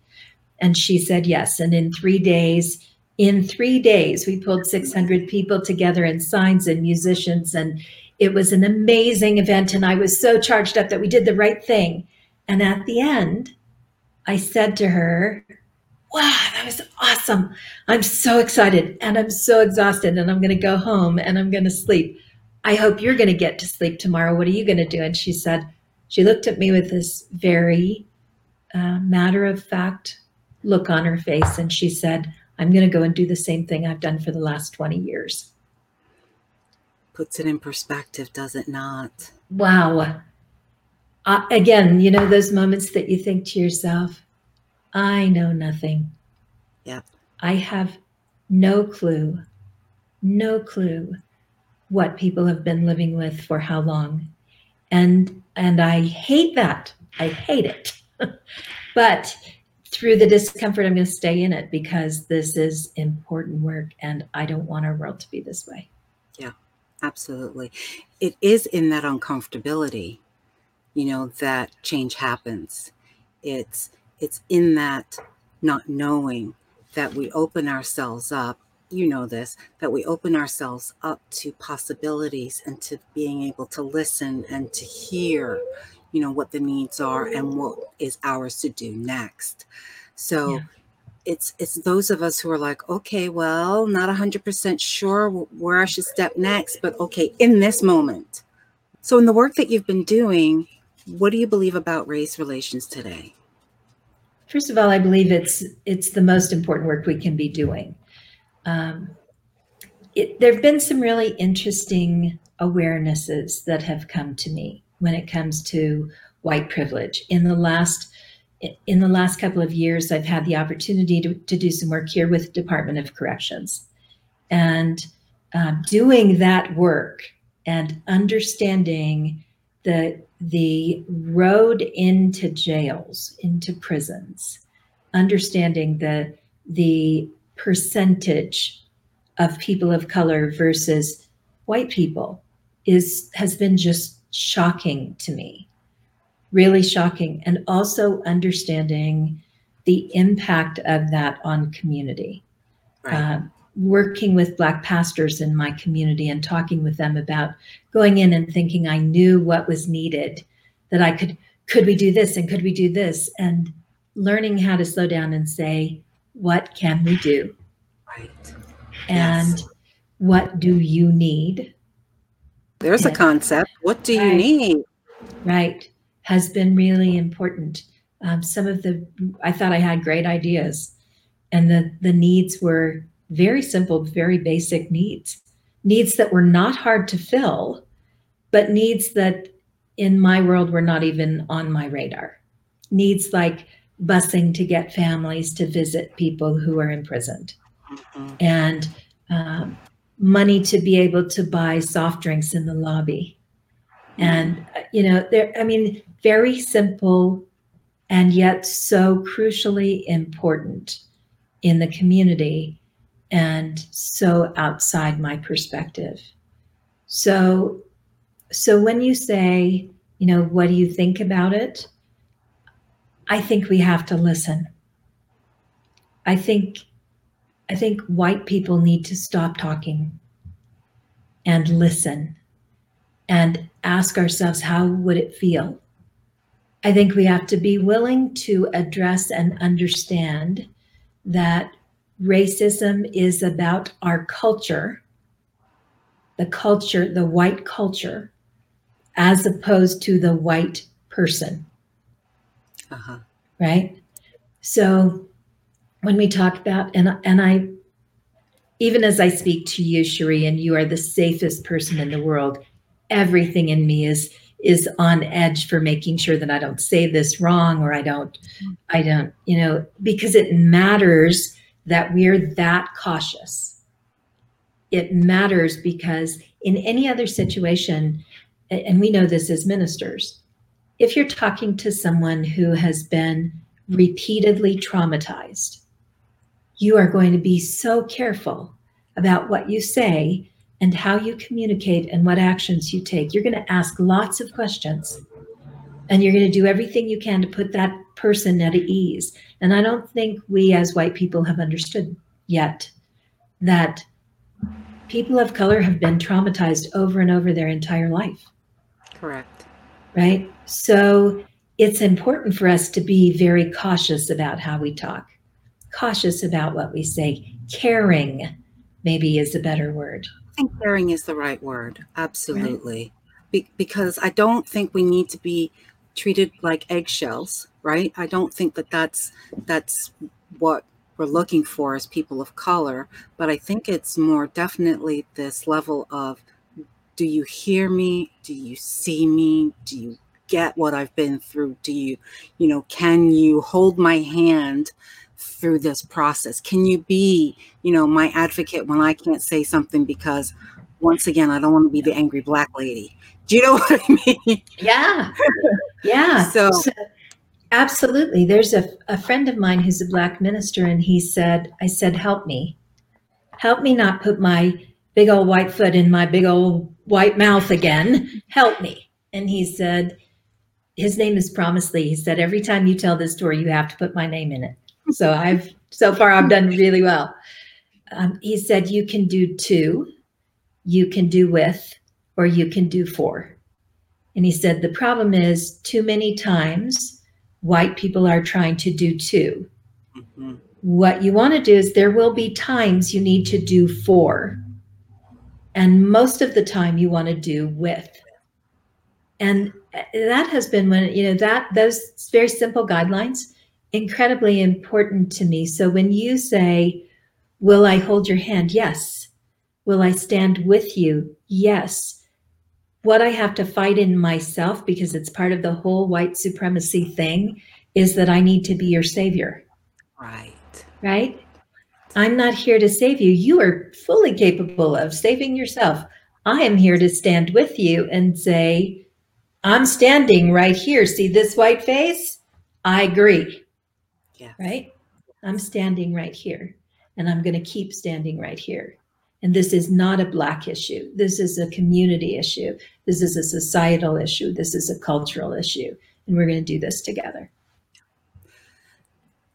And 0.59 0.77
she 0.77 0.99
said 0.99 1.27
yes. 1.27 1.61
And 1.61 1.75
in 1.75 1.93
3 1.93 2.19
days 2.19 2.79
in 3.19 3.43
3 3.43 3.79
days 3.81 4.27
we 4.27 4.41
pulled 4.41 4.67
600 4.67 5.29
people 5.29 5.61
together 5.61 6.05
and 6.05 6.23
signs 6.23 6.67
and 6.67 6.83
musicians 6.83 7.55
and 7.55 7.81
it 8.19 8.33
was 8.33 8.53
an 8.53 8.65
amazing 8.65 9.39
event, 9.39 9.75
and 9.75 9.85
I 9.85 9.95
was 9.95 10.19
so 10.19 10.41
charged 10.41 10.79
up 10.79 10.89
that 10.89 11.01
we 11.01 11.09
did 11.09 11.27
the 11.27 11.35
right 11.35 11.63
thing. 11.63 12.09
And 12.49 12.63
at 12.63 12.87
the 12.87 13.01
end, 13.01 13.51
I 14.27 14.37
said 14.37 14.77
to 14.79 14.89
her, 14.89 15.45
Wow, 16.13 16.49
that 16.55 16.65
was 16.65 16.81
awesome. 16.99 17.55
I'm 17.89 18.03
so 18.03 18.39
excited 18.39 18.97
and 19.03 19.19
I'm 19.19 19.29
so 19.31 19.61
exhausted, 19.61 20.17
and 20.17 20.31
I'm 20.31 20.41
going 20.41 20.49
to 20.49 20.55
go 20.55 20.79
home 20.79 21.19
and 21.19 21.39
I'm 21.39 21.51
going 21.51 21.65
to 21.65 21.71
sleep. 21.71 22.19
I 22.67 22.75
hope 22.75 23.01
you're 23.01 23.15
going 23.15 23.29
to 23.29 23.35
get 23.35 23.59
to 23.61 23.67
sleep 23.67 23.99
tomorrow. 23.99 24.37
What 24.37 24.47
are 24.47 24.51
you 24.51 24.67
going 24.67 24.77
to 24.77 24.85
do? 24.85 25.03
And 25.03 25.17
she 25.17 25.33
said, 25.33 25.67
She 26.09 26.23
looked 26.23 26.47
at 26.47 26.59
me 26.59 26.71
with 26.71 26.91
this 26.91 27.27
very 27.33 28.07
uh, 28.75 28.99
matter 29.01 29.47
of 29.47 29.65
fact 29.65 30.21
look 30.63 30.91
on 30.91 31.05
her 31.05 31.17
face, 31.17 31.59
and 31.59 31.73
she 31.73 31.89
said, 31.89 32.33
I'm 32.59 32.73
going 32.73 32.85
to 32.85 32.93
go 32.93 33.03
and 33.03 33.15
do 33.15 33.27
the 33.27 33.37
same 33.37 33.67
thing 33.67 33.87
I've 33.87 34.01
done 34.01 34.19
for 34.19 34.33
the 34.33 34.41
last 34.41 34.71
20 34.75 34.99
years 34.99 35.53
puts 37.17 37.41
it 37.41 37.47
in 37.47 37.59
perspective, 37.59 38.31
does 38.35 38.55
it 38.55 38.69
not? 38.69 39.31
Wow. 39.49 40.21
Uh, 41.25 41.47
again, 41.51 41.99
you 41.99 42.11
know, 42.11 42.29
those 42.29 42.53
moments 42.53 42.91
that 42.91 43.09
you 43.09 43.17
think 43.17 43.47
to 43.47 43.59
yourself, 43.59 44.23
I 44.93 45.29
know 45.29 45.51
nothing. 45.51 46.11
Yep. 46.85 47.07
I 47.41 47.55
have 47.55 47.97
no 48.51 48.85
clue, 48.85 49.41
no 50.21 50.61
clue 50.61 51.15
what 51.89 52.17
people 52.17 52.47
have 52.47 52.65
been 52.65 52.85
living 52.87 53.17
with 53.17 53.41
for 53.45 53.59
how 53.59 53.81
long. 53.81 54.27
And 54.91 55.43
and 55.57 55.81
I 55.81 56.03
hate 56.03 56.55
that. 56.55 56.93
I 57.19 57.29
hate 57.29 57.65
it. 57.65 57.93
but 58.95 59.37
through 59.89 60.17
the 60.17 60.27
discomfort, 60.27 60.85
I'm 60.85 60.95
going 60.95 61.07
to 61.07 61.11
stay 61.11 61.43
in 61.43 61.53
it 61.53 61.71
because 61.71 62.27
this 62.27 62.57
is 62.57 62.93
important 62.97 63.61
work 63.63 63.93
and 64.01 64.27
I 64.35 64.45
don't 64.45 64.67
want 64.67 64.85
our 64.85 64.95
world 64.95 65.21
to 65.21 65.31
be 65.31 65.41
this 65.41 65.67
way. 65.67 65.89
Yeah. 66.39 66.51
Absolutely. 67.03 67.73
It 68.21 68.37
is 68.41 68.67
in 68.67 68.91
that 68.91 69.05
uncomfortability, 69.05 70.19
you 70.95 71.07
know, 71.07 71.29
that 71.39 71.71
change 71.83 72.15
happens. 72.15 72.93
It's 73.43 73.91
it's 74.19 74.43
in 74.49 74.75
that 74.77 75.19
not 75.61 75.89
knowing 75.89 76.55
that 76.95 77.15
we 77.15 77.31
open 77.33 77.69
ourselves 77.69 78.33
up, 78.33 78.59
you 78.91 79.07
know 79.07 79.27
this, 79.27 79.57
that 79.81 79.91
we 79.91 80.05
open 80.05 80.37
ourselves 80.37 80.95
up 81.03 81.21
to 81.31 81.53
possibilities 81.53 82.63
and 82.67 82.81
to 82.83 82.99
being 83.15 83.43
able 83.43 83.67
to 83.67 83.83
listen 83.83 84.45
and 84.51 84.73
to 84.73 84.85
hear, 84.85 85.61
you 86.13 86.21
know, 86.21 86.31
what 86.31 86.53
the 86.53 86.61
needs 86.61 87.01
are 87.01 87.27
and 87.27 87.57
what 87.57 87.79
is 87.99 88.19
ours 88.23 88.61
to 88.61 88.69
do 88.69 88.93
next. 88.93 89.67
So 90.15 90.55
yeah. 90.55 90.61
it's 91.25 91.55
it's 91.59 91.75
those 91.75 92.11
of 92.11 92.23
us 92.23 92.39
who 92.39 92.51
are 92.51 92.59
like 92.59 92.89
okay 92.89 93.29
well 93.29 93.87
not 93.87 94.09
100% 94.09 94.81
sure 94.81 95.29
where 95.29 95.83
i 95.83 95.85
should 95.85 96.05
step 96.05 96.37
next 96.37 96.79
but 96.81 96.99
okay 97.01 97.35
in 97.39 97.61
this 97.61 97.83
moment. 97.83 98.43
So 99.03 99.19
in 99.19 99.27
the 99.27 99.33
work 99.33 99.55
that 99.57 99.69
you've 99.69 99.87
been 99.87 100.05
doing 100.05 100.69
what 101.07 101.31
do 101.31 101.39
you 101.39 101.47
believe 101.47 101.77
about 101.77 102.09
race 102.09 102.37
relations 102.39 102.87
today? 102.87 103.35
First 104.47 104.71
of 104.71 104.79
all 104.79 104.89
i 104.89 104.99
believe 104.99 105.33
it's 105.33 105.65
it's 105.85 106.11
the 106.11 106.23
most 106.23 106.53
important 106.53 106.87
work 106.87 107.05
we 107.05 107.21
can 107.21 107.37
be 107.37 107.49
doing 107.49 107.96
um, 108.67 109.11
there 110.15 110.53
have 110.53 110.63
been 110.63 110.81
some 110.81 111.01
really 111.01 111.31
interesting 111.39 112.39
awarenesses 112.61 113.65
that 113.65 113.83
have 113.83 114.09
come 114.09 114.35
to 114.35 114.51
me 114.51 114.83
when 114.99 115.15
it 115.15 115.31
comes 115.31 115.63
to 115.63 116.11
white 116.43 116.71
privilege 116.71 117.25
in 117.29 117.45
the 117.45 117.57
last 117.57 118.13
in 118.87 119.01
the 119.01 119.09
last 119.09 119.39
couple 119.39 119.61
of 119.61 119.73
years, 119.73 120.11
I've 120.11 120.25
had 120.25 120.45
the 120.47 120.57
opportunity 120.57 121.21
to, 121.21 121.35
to 121.35 121.57
do 121.57 121.71
some 121.71 121.91
work 121.91 122.09
here 122.09 122.29
with 122.29 122.53
Department 122.53 122.99
of 122.99 123.15
Corrections. 123.15 123.87
And 124.51 125.05
uh, 125.55 125.73
doing 125.87 126.39
that 126.39 126.75
work 126.75 127.23
and 127.67 128.01
understanding 128.07 129.45
the, 129.83 130.23
the 130.41 131.05
road 131.09 131.83
into 131.83 132.51
jails, 132.51 133.37
into 133.41 133.73
prisons, 133.75 134.61
understanding 135.13 135.99
the, 135.99 136.35
the 136.67 137.29
percentage 137.57 138.83
of 139.39 139.59
people 139.59 139.93
of 139.93 140.09
color 140.09 140.51
versus 140.51 141.27
white 141.67 141.91
people 141.91 142.43
is 142.85 143.31
has 143.35 143.57
been 143.57 143.77
just 143.77 144.21
shocking 144.31 145.15
to 145.19 145.33
me 145.33 145.67
really 146.53 146.83
shocking. 146.83 147.43
And 147.45 147.63
also 147.69 148.23
understanding 148.23 149.43
the 149.85 150.11
impact 150.15 150.79
of 150.81 151.11
that 151.11 151.39
on 151.45 151.71
community. 151.73 152.43
Right. 153.03 153.15
Uh, 153.15 153.41
working 153.77 154.35
with 154.35 154.57
Black 154.57 154.83
pastors 154.83 155.43
in 155.43 155.55
my 155.55 155.71
community 155.73 156.31
and 156.31 156.43
talking 156.43 156.83
with 156.83 156.97
them 156.97 157.17
about 157.17 157.51
going 157.93 158.19
in 158.19 158.33
and 158.33 158.51
thinking 158.53 158.89
I 158.89 158.97
knew 158.97 159.39
what 159.39 159.69
was 159.69 159.87
needed, 159.87 160.43
that 160.91 161.03
I 161.03 161.13
could, 161.13 161.37
could 161.67 161.85
we 161.85 161.95
do 161.95 162.11
this 162.11 162.39
and 162.39 162.49
could 162.49 162.63
we 162.63 162.73
do 162.73 162.91
this? 162.91 163.31
And 163.39 163.71
learning 164.15 164.57
how 164.57 164.79
to 164.79 164.85
slow 164.85 165.07
down 165.07 165.35
and 165.35 165.47
say, 165.47 166.01
what 166.41 166.75
can 166.75 167.03
we 167.05 167.17
do? 167.19 167.55
Right. 168.17 168.55
And 169.09 169.59
yes. 169.59 169.69
what 170.19 170.61
do 170.61 170.79
you 170.79 171.13
need? 171.13 171.75
There's 172.79 173.05
and, 173.05 173.15
a 173.15 173.19
concept. 173.19 173.71
What 173.83 174.03
do 174.05 174.13
you 174.13 174.35
need? 174.35 174.85
Right 175.45 175.89
has 176.27 176.49
been 176.49 176.75
really 176.75 177.17
important. 177.17 177.85
Um, 178.21 178.43
some 178.43 178.67
of 178.67 178.83
the, 178.83 179.07
I 179.45 179.53
thought 179.53 179.73
I 179.73 179.79
had 179.79 180.03
great 180.03 180.27
ideas, 180.27 180.93
and 181.53 181.71
the 181.71 181.93
the 182.01 182.13
needs 182.13 182.59
were 182.61 183.07
very 183.31 183.63
simple, 183.63 184.03
very 184.03 184.37
basic 184.37 184.91
needs, 184.91 185.41
needs 185.85 186.17
that 186.17 186.33
were 186.33 186.43
not 186.43 186.75
hard 186.75 187.07
to 187.09 187.19
fill, 187.19 187.87
but 188.51 188.71
needs 188.71 189.13
that 189.13 189.55
in 189.97 190.19
my 190.19 190.41
world 190.43 190.71
were 190.71 190.83
not 190.83 191.05
even 191.05 191.47
on 191.49 191.71
my 191.71 191.87
radar. 191.87 192.41
Needs 192.91 193.33
like 193.33 193.69
busing 194.05 194.55
to 194.55 194.65
get 194.65 194.93
families 194.93 195.55
to 195.55 195.67
visit 195.67 196.17
people 196.17 196.59
who 196.59 196.79
are 196.79 196.91
imprisoned, 196.91 197.55
mm-hmm. 197.91 198.35
and 198.41 198.89
um, 199.31 199.79
money 200.19 200.63
to 200.63 200.81
be 200.81 200.99
able 200.99 201.29
to 201.29 201.43
buy 201.43 201.79
soft 201.79 202.23
drinks 202.23 202.55
in 202.55 202.67
the 202.67 202.75
lobby. 202.75 203.39
And 204.19 204.65
uh, 204.75 204.81
you 204.93 205.03
know 205.03 205.27
there 205.31 205.53
i 205.59 205.63
mean 205.63 206.03
very 206.23 206.59
simple 206.59 207.45
and 208.09 208.33
yet 208.33 208.65
so 208.65 209.19
crucially 209.25 210.05
important 210.07 211.01
in 211.63 211.79
the 211.79 211.89
community 211.89 212.81
and 213.31 213.87
so 213.91 214.53
outside 214.57 215.19
my 215.19 215.37
perspective. 215.37 216.21
So 217.07 217.83
so 218.53 218.81
when 218.81 219.01
you 219.01 219.15
say 219.15 219.91
you 220.19 220.27
know 220.27 220.45
what 220.45 220.69
do 220.69 220.75
you 220.75 220.91
think 220.91 221.21
about 221.21 221.53
it 221.53 221.89
i 223.29 223.41
think 223.41 223.69
we 223.69 223.79
have 223.79 224.05
to 224.07 224.17
listen 224.17 224.67
i 226.27 226.37
think 226.37 226.79
i 227.71 227.75
think 227.75 228.01
white 228.03 228.47
people 228.47 228.79
need 228.79 229.05
to 229.05 229.17
stop 229.17 229.57
talking 229.57 230.19
and 231.45 231.69
listen 231.69 232.35
and 233.29 233.69
ask 233.85 234.19
ourselves 234.19 234.61
how 234.61 234.87
would 234.87 235.17
it 235.17 235.35
feel 235.35 235.79
I 236.87 236.93
think 236.93 237.17
we 237.17 237.25
have 237.25 237.49
to 237.49 237.57
be 237.57 237.79
willing 237.79 238.33
to 238.35 238.69
address 238.73 239.33
and 239.33 239.61
understand 239.61 240.69
that 241.25 241.73
racism 242.23 243.11
is 243.13 243.43
about 243.43 243.91
our 244.03 244.25
culture, 244.27 245.03
the 246.37 246.47
culture, 246.47 247.13
the 247.13 247.27
white 247.27 247.65
culture, 247.65 248.31
as 249.17 249.47
opposed 249.47 250.01
to 250.03 250.21
the 250.21 250.37
white 250.37 250.87
person. 251.09 251.67
Uh-huh. 252.91 253.19
Right? 253.61 253.97
So 254.61 255.27
when 256.03 256.17
we 256.17 256.29
talk 256.29 256.57
about, 256.57 256.95
and, 256.95 257.17
and 257.25 257.41
I, 257.41 257.69
even 258.79 259.05
as 259.05 259.21
I 259.21 259.29
speak 259.29 259.67
to 259.67 259.83
you, 259.83 260.03
Sheree, 260.03 260.47
and 260.47 260.61
you 260.61 260.75
are 260.77 260.85
the 260.85 260.97
safest 260.97 261.65
person 261.65 261.99
in 261.99 262.11
the 262.11 262.23
world, 262.23 262.59
everything 263.11 263.69
in 263.69 263.87
me 263.87 264.07
is 264.07 264.35
is 264.65 264.89
on 264.99 265.23
edge 265.23 265.69
for 265.69 265.81
making 265.81 266.17
sure 266.17 266.37
that 266.37 266.51
I 266.51 266.59
don't 266.59 266.81
say 266.81 267.07
this 267.07 267.41
wrong 267.41 267.83
or 267.83 267.93
I 267.93 268.03
don't, 268.03 268.37
I 268.89 269.03
don't, 269.03 269.33
you 269.45 269.59
know, 269.59 269.87
because 270.03 270.35
it 270.35 270.55
matters 270.55 271.55
that 271.85 272.13
we're 272.15 272.55
that 272.55 272.89
cautious. 272.99 273.83
It 274.91 275.13
matters 275.13 275.77
because 275.77 276.39
in 276.63 276.79
any 276.79 277.09
other 277.09 277.27
situation, 277.27 278.25
and 278.71 278.99
we 278.99 279.11
know 279.11 279.27
this 279.27 279.51
as 279.51 279.67
ministers, 279.67 280.41
if 280.99 281.17
you're 281.17 281.29
talking 281.29 281.77
to 281.77 281.93
someone 281.93 282.43
who 282.43 282.73
has 282.73 283.03
been 283.03 283.53
repeatedly 283.89 284.77
traumatized, 284.77 285.83
you 286.77 286.97
are 286.97 287.07
going 287.07 287.33
to 287.33 287.39
be 287.39 287.59
so 287.59 288.05
careful 288.05 288.75
about 289.17 289.49
what 289.49 289.71
you 289.71 289.81
say 289.81 290.51
and 290.81 290.95
how 290.95 291.17
you 291.17 291.37
communicate 291.37 292.11
and 292.11 292.25
what 292.25 292.39
actions 292.39 292.93
you 292.93 293.03
take. 293.03 293.33
You're 293.33 293.43
going 293.43 293.55
to 293.55 293.73
ask 293.73 293.99
lots 293.99 294.41
of 294.41 294.53
questions 294.53 295.21
and 296.09 296.23
you're 296.23 296.33
going 296.33 296.51
to 296.51 296.59
do 296.59 296.67
everything 296.67 297.09
you 297.09 297.19
can 297.19 297.43
to 297.43 297.49
put 297.49 297.73
that 297.73 297.97
person 298.15 298.61
at 298.61 298.75
ease. 298.75 299.33
And 299.61 299.75
I 299.75 299.83
don't 299.83 300.09
think 300.11 300.41
we 300.49 300.73
as 300.73 300.95
white 300.95 301.15
people 301.15 301.45
have 301.45 301.61
understood 301.61 302.15
yet 302.47 302.91
that 303.61 304.05
people 305.09 305.39
of 305.39 305.55
color 305.55 305.81
have 305.81 305.99
been 305.99 306.19
traumatized 306.19 306.89
over 306.95 307.21
and 307.21 307.31
over 307.31 307.53
their 307.53 307.69
entire 307.69 308.09
life. 308.09 308.45
Correct. 309.15 309.56
Right? 310.17 310.51
So 310.65 311.45
it's 311.79 312.01
important 312.01 312.55
for 312.55 312.69
us 312.69 312.89
to 312.91 313.01
be 313.01 313.37
very 313.37 313.71
cautious 313.71 314.31
about 314.31 314.59
how 314.59 314.79
we 314.79 314.95
talk, 314.95 315.27
cautious 315.93 316.43
about 316.43 316.75
what 316.75 316.93
we 316.93 317.03
say, 317.03 317.55
caring, 317.71 318.57
maybe 319.05 319.39
is 319.39 319.55
a 319.55 319.61
better 319.61 319.93
word. 319.93 320.27
I 320.53 320.55
think 320.57 320.73
caring 320.83 321.11
is 321.11 321.25
the 321.25 321.35
right 321.35 321.63
word. 321.63 322.05
Absolutely. 322.17 323.03
Right. 323.03 323.13
Be- 323.51 323.71
because 323.77 324.19
I 324.23 324.31
don't 324.31 324.67
think 324.67 324.95
we 324.95 325.03
need 325.03 325.29
to 325.31 325.39
be 325.39 325.71
treated 326.15 326.51
like 326.63 326.91
eggshells, 326.91 327.69
right? 327.83 328.13
I 328.17 328.27
don't 328.27 328.53
think 328.53 328.75
that 328.75 328.91
that's 328.91 329.33
that's 329.67 330.13
what 330.59 330.85
we're 331.19 331.27
looking 331.27 331.65
for 331.65 331.95
as 331.95 332.07
people 332.07 332.41
of 332.41 332.57
color, 332.57 333.09
but 333.37 333.51
I 333.51 333.57
think 333.57 333.89
it's 333.89 334.19
more 334.19 334.47
definitely 334.49 335.27
this 335.35 335.67
level 335.67 336.07
of 336.11 336.43
do 337.17 337.25
you 337.25 337.43
hear 337.45 337.89
me? 337.89 338.31
Do 338.43 338.55
you 338.55 338.77
see 338.77 339.27
me? 339.27 339.73
Do 339.85 339.99
you 339.99 340.19
get 340.49 340.77
what 340.77 340.95
I've 340.95 341.15
been 341.17 341.41
through? 341.41 341.77
Do 341.83 341.93
you, 341.93 342.17
you 342.59 342.69
know, 342.69 342.83
can 342.83 343.31
you 343.31 343.63
hold 343.63 343.99
my 343.99 344.19
hand 344.19 344.93
through 345.39 345.81
this 345.81 346.03
process? 346.03 346.61
Can 346.61 346.85
you 346.85 346.99
be, 346.99 347.57
you 347.83 347.93
know, 347.93 348.07
my 348.07 348.31
advocate 348.35 348.87
when 348.87 349.01
I 349.01 349.15
can't 349.15 349.43
say 349.43 349.65
something 349.65 350.05
because 350.05 350.55
once 351.01 351.27
again, 351.27 351.51
I 351.51 351.59
don't 351.59 351.73
want 351.73 351.87
to 351.87 351.91
be 351.91 352.03
the 352.03 352.15
angry 352.15 352.41
black 352.41 352.71
lady. 352.77 353.17
Do 353.47 353.57
you 353.57 353.63
know 353.63 353.73
what 353.79 354.01
I 354.09 354.19
mean? 354.27 354.63
Yeah. 354.79 355.33
Yeah. 356.05 356.45
so, 356.51 356.71
so 356.71 356.91
absolutely. 357.73 358.45
There's 358.45 358.75
a, 358.75 358.91
a 359.09 359.19
friend 359.19 359.49
of 359.49 359.57
mine 359.57 359.81
who's 359.81 360.03
a 360.03 360.07
black 360.07 360.41
minister, 360.41 360.87
and 360.87 361.03
he 361.03 361.21
said, 361.21 361.73
I 361.81 361.87
said, 361.87 362.15
help 362.15 362.47
me. 362.47 362.77
Help 363.59 363.81
me 363.81 363.95
not 363.95 364.23
put 364.23 364.39
my 364.39 364.75
big 365.17 365.29
old 365.31 365.49
white 365.49 365.73
foot 365.73 365.97
in 365.97 366.11
my 366.11 366.27
big 366.27 366.45
old 366.45 366.95
white 367.07 367.37
mouth 367.37 367.71
again. 367.73 368.43
Help 368.49 368.81
me. 368.81 369.11
And 369.33 369.51
he 369.51 369.65
said, 369.65 370.19
his 370.95 371.19
name 371.19 371.37
is 371.37 371.51
Promise 371.51 371.93
Lee. 371.93 372.09
He 372.09 372.15
said, 372.15 372.39
every 372.39 372.61
time 372.61 372.87
you 372.87 372.95
tell 372.95 373.17
this 373.17 373.33
story, 373.33 373.59
you 373.59 373.69
have 373.69 373.89
to 373.89 373.97
put 373.97 374.15
my 374.15 374.27
name 374.27 374.53
in 374.53 374.63
it. 374.63 374.77
So 375.11 375.33
I've, 375.33 375.73
so 375.91 376.15
far, 376.15 376.31
I've 376.31 376.51
done 376.51 376.69
really 376.69 377.03
well. 377.03 377.35
Um, 378.13 378.39
he 378.43 378.57
said, 378.57 378.89
you 378.89 379.07
can 379.07 379.27
do 379.27 379.57
two, 379.57 380.13
you 380.85 381.07
can 381.07 381.29
do 381.29 381.51
with, 381.51 381.93
or 382.37 382.47
you 382.47 382.71
can 382.71 382.89
do 382.89 383.07
for. 383.07 383.57
And 384.37 384.45
he 384.45 384.53
said, 384.53 384.83
the 384.83 384.91
problem 384.91 385.33
is 385.33 385.79
too 385.79 386.03
many 386.03 386.35
times 386.35 387.23
white 387.61 387.97
people 387.97 388.27
are 388.27 388.43
trying 388.43 388.77
to 388.77 388.93
do 388.93 389.19
2 389.19 389.69
mm-hmm. 390.17 390.53
What 390.83 391.23
you 391.23 391.33
want 391.33 391.53
to 391.55 391.61
do 391.61 391.75
is 391.75 391.95
there 391.95 392.13
will 392.13 392.33
be 392.33 392.53
times 392.53 393.13
you 393.13 393.21
need 393.21 393.45
to 393.47 393.59
do 393.59 393.89
for. 393.89 394.63
And 395.77 396.11
most 396.11 396.43
of 396.43 396.55
the 396.55 396.65
time 396.65 396.99
you 396.99 397.09
want 397.09 397.29
to 397.29 397.35
do 397.35 397.69
with. 397.69 398.09
And 399.39 399.73
eh, 399.93 400.03
that 400.13 400.49
has 400.51 400.69
been 400.69 400.91
when, 400.91 401.15
you 401.15 401.23
know, 401.23 401.35
that 401.35 401.69
those 401.75 402.01
very 402.33 402.49
simple 402.49 402.85
guidelines, 402.85 403.53
incredibly 403.93 404.61
important 404.61 405.31
to 405.33 405.45
me. 405.45 405.67
So 405.67 405.89
when 405.89 406.11
you 406.11 406.39
say, 406.39 407.05
Will 407.59 407.87
I 407.87 407.97
hold 407.97 408.29
your 408.29 408.37
hand? 408.37 408.73
Yes. 408.73 409.29
Will 409.87 410.03
I 410.03 410.11
stand 410.11 410.67
with 410.67 410.99
you? 410.99 411.37
Yes 411.47 412.17
what 413.07 413.23
I 413.23 413.29
have 413.29 413.55
to 413.55 413.65
fight 413.65 413.99
in 413.99 414.19
myself, 414.19 414.85
because 414.85 415.15
it's 415.15 415.31
part 415.31 415.53
of 415.53 415.63
the 415.63 415.73
whole 415.73 416.09
white 416.09 416.37
supremacy 416.37 417.05
thing, 417.05 417.63
is 417.95 418.17
that 418.17 418.29
I 418.29 418.41
need 418.41 418.65
to 418.65 418.75
be 418.75 418.87
your 418.87 419.05
savior. 419.05 419.65
Right. 420.21 420.53
Right? 421.03 421.41
I'm 422.17 422.35
not 422.35 422.55
here 422.55 422.79
to 422.79 422.89
save 422.89 423.21
you. 423.21 423.31
You 423.31 423.61
are 423.61 423.93
fully 424.07 424.33
capable 424.33 424.97
of 424.97 425.13
saving 425.13 425.55
yourself. 425.55 426.03
I 426.47 426.63
am 426.63 426.79
here 426.79 426.97
to 426.99 427.11
stand 427.11 427.51
with 427.51 427.79
you 427.79 428.09
and 428.11 428.39
say, 428.39 429.07
I'm 429.63 429.85
standing 429.85 430.51
right 430.51 430.75
here. 430.75 431.05
See 431.05 431.29
this 431.29 431.57
white 431.57 431.85
face? 431.85 432.39
I 432.87 433.03
agree. 433.03 433.63
Yeah. 434.37 434.53
Right? 434.59 434.93
I'm 435.43 435.59
standing 435.59 436.15
right 436.15 436.35
here. 436.35 436.75
And 437.19 437.29
I'm 437.29 437.43
going 437.43 437.55
to 437.55 437.71
keep 437.71 437.93
standing 437.93 438.41
right 438.41 438.59
here. 438.59 438.97
And 439.43 439.53
this 439.53 439.75
is 439.75 439.91
not 439.91 440.19
a 440.19 440.25
Black 440.25 440.69
issue. 440.69 441.11
This 441.15 441.39
is 441.39 441.59
a 441.59 441.69
community 441.71 442.39
issue. 442.39 442.79
This 443.05 443.21
is 443.21 443.37
a 443.37 443.43
societal 443.43 444.17
issue. 444.17 444.55
This 444.55 444.75
is 444.75 444.89
a 444.89 444.99
cultural 445.01 445.53
issue. 445.53 445.95
And 446.27 446.37
we're 446.37 446.47
going 446.47 446.65
to 446.65 446.73
do 446.73 446.81
this 446.81 447.03
together. 447.03 447.51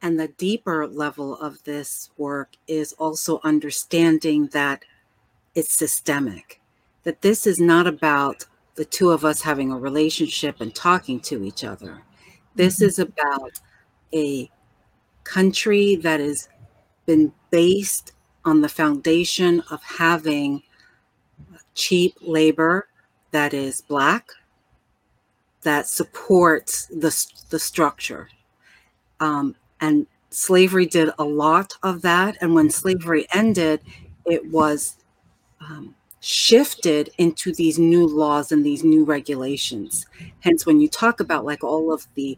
And 0.01 0.19
the 0.19 0.29
deeper 0.29 0.87
level 0.87 1.37
of 1.37 1.63
this 1.63 2.09
work 2.17 2.53
is 2.67 2.93
also 2.93 3.39
understanding 3.43 4.47
that 4.47 4.83
it's 5.53 5.73
systemic, 5.73 6.59
that 7.03 7.21
this 7.21 7.45
is 7.45 7.59
not 7.59 7.85
about 7.85 8.45
the 8.75 8.85
two 8.85 9.11
of 9.11 9.23
us 9.23 9.41
having 9.41 9.71
a 9.71 9.77
relationship 9.77 10.59
and 10.59 10.73
talking 10.73 11.19
to 11.19 11.43
each 11.43 11.63
other. 11.63 12.01
This 12.55 12.77
mm-hmm. 12.77 12.85
is 12.85 12.99
about 12.99 13.59
a 14.13 14.49
country 15.23 15.95
that 15.97 16.19
has 16.19 16.49
been 17.05 17.31
based 17.51 18.13
on 18.43 18.61
the 18.61 18.69
foundation 18.69 19.61
of 19.69 19.83
having 19.83 20.63
cheap 21.75 22.15
labor 22.21 22.87
that 23.31 23.53
is 23.53 23.81
black 23.81 24.29
that 25.61 25.87
supports 25.87 26.87
the, 26.87 27.15
the 27.49 27.59
structure 27.59 28.29
um, 29.19 29.55
and 29.81 30.07
slavery 30.29 30.85
did 30.85 31.09
a 31.19 31.23
lot 31.23 31.73
of 31.83 32.01
that 32.01 32.37
and 32.41 32.53
when 32.53 32.69
slavery 32.69 33.27
ended 33.33 33.81
it 34.25 34.45
was 34.51 34.95
um, 35.59 35.93
shifted 36.21 37.09
into 37.17 37.51
these 37.51 37.77
new 37.77 38.07
laws 38.07 38.51
and 38.51 38.65
these 38.65 38.83
new 38.83 39.03
regulations 39.03 40.05
hence 40.39 40.65
when 40.65 40.79
you 40.79 40.87
talk 40.87 41.19
about 41.19 41.43
like 41.43 41.63
all 41.63 41.91
of 41.91 42.07
the 42.15 42.37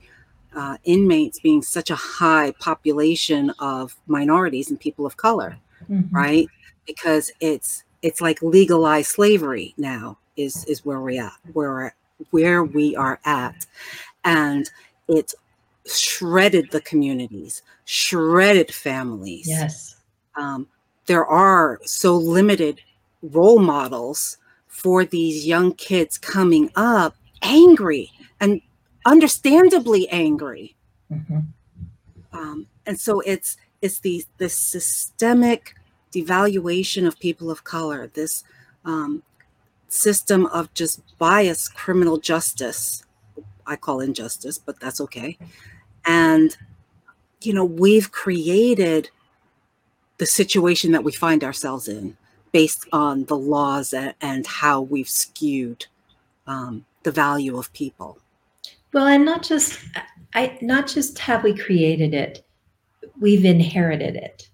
uh, 0.55 0.77
inmates 0.83 1.39
being 1.39 1.61
such 1.61 1.89
a 1.89 1.95
high 1.95 2.51
population 2.59 3.51
of 3.59 3.95
minorities 4.07 4.69
and 4.69 4.79
people 4.79 5.05
of 5.05 5.17
color 5.17 5.57
mm-hmm. 5.89 6.15
right? 6.15 6.47
Because 6.85 7.31
it's 7.39 7.83
it's 8.01 8.21
like 8.21 8.41
legalized 8.41 9.09
slavery 9.09 9.73
now 9.77 10.17
is 10.35 10.65
is 10.65 10.85
where 10.85 11.01
we 11.01 11.19
are 11.19 11.31
where 11.53 11.95
where 12.31 12.63
we 12.63 12.95
are 12.95 13.19
at, 13.25 13.65
and 14.23 14.69
it's 15.07 15.35
shredded 15.85 16.71
the 16.71 16.81
communities, 16.81 17.61
shredded 17.85 18.73
families. 18.73 19.47
Yes, 19.47 19.97
um, 20.35 20.67
there 21.05 21.25
are 21.25 21.79
so 21.83 22.15
limited 22.15 22.81
role 23.21 23.59
models 23.59 24.37
for 24.67 25.05
these 25.05 25.45
young 25.45 25.73
kids 25.73 26.17
coming 26.17 26.71
up 26.75 27.15
angry 27.41 28.11
and 28.39 28.61
understandably 29.05 30.07
angry. 30.09 30.75
Mm-hmm. 31.11 31.39
Um, 32.31 32.67
and 32.85 32.99
so 32.99 33.19
it's 33.21 33.57
it's 33.81 33.99
the 33.99 34.25
this 34.37 34.55
systemic 34.55 35.75
devaluation 36.11 37.05
of 37.05 37.19
people 37.19 37.51
of 37.51 37.63
color, 37.63 38.07
this 38.07 38.43
um, 38.85 39.23
system 39.87 40.45
of 40.47 40.73
just 40.73 41.01
biased 41.17 41.75
criminal 41.75 42.17
justice 42.17 43.03
I 43.65 43.75
call 43.75 43.99
injustice, 44.01 44.57
but 44.57 44.79
that's 44.79 44.99
okay. 45.01 45.37
And, 46.05 46.55
you 47.41 47.53
know, 47.53 47.65
we've 47.65 48.11
created 48.11 49.09
the 50.17 50.25
situation 50.25 50.91
that 50.91 51.03
we 51.03 51.11
find 51.11 51.43
ourselves 51.43 51.87
in 51.87 52.17
based 52.51 52.87
on 52.93 53.25
the 53.25 53.37
laws 53.37 53.93
and 54.21 54.45
how 54.45 54.81
we've 54.81 55.09
skewed 55.09 55.85
um, 56.47 56.85
the 57.03 57.11
value 57.11 57.57
of 57.57 57.73
people. 57.73 58.19
Well, 58.93 59.07
and 59.07 59.25
not 59.25 59.43
just 59.43 59.79
I 60.35 60.57
not 60.61 60.87
just 60.87 61.17
have 61.19 61.43
we 61.43 61.57
created 61.57 62.13
it, 62.13 62.45
we've 63.19 63.45
inherited 63.45 64.15
it. 64.15 64.49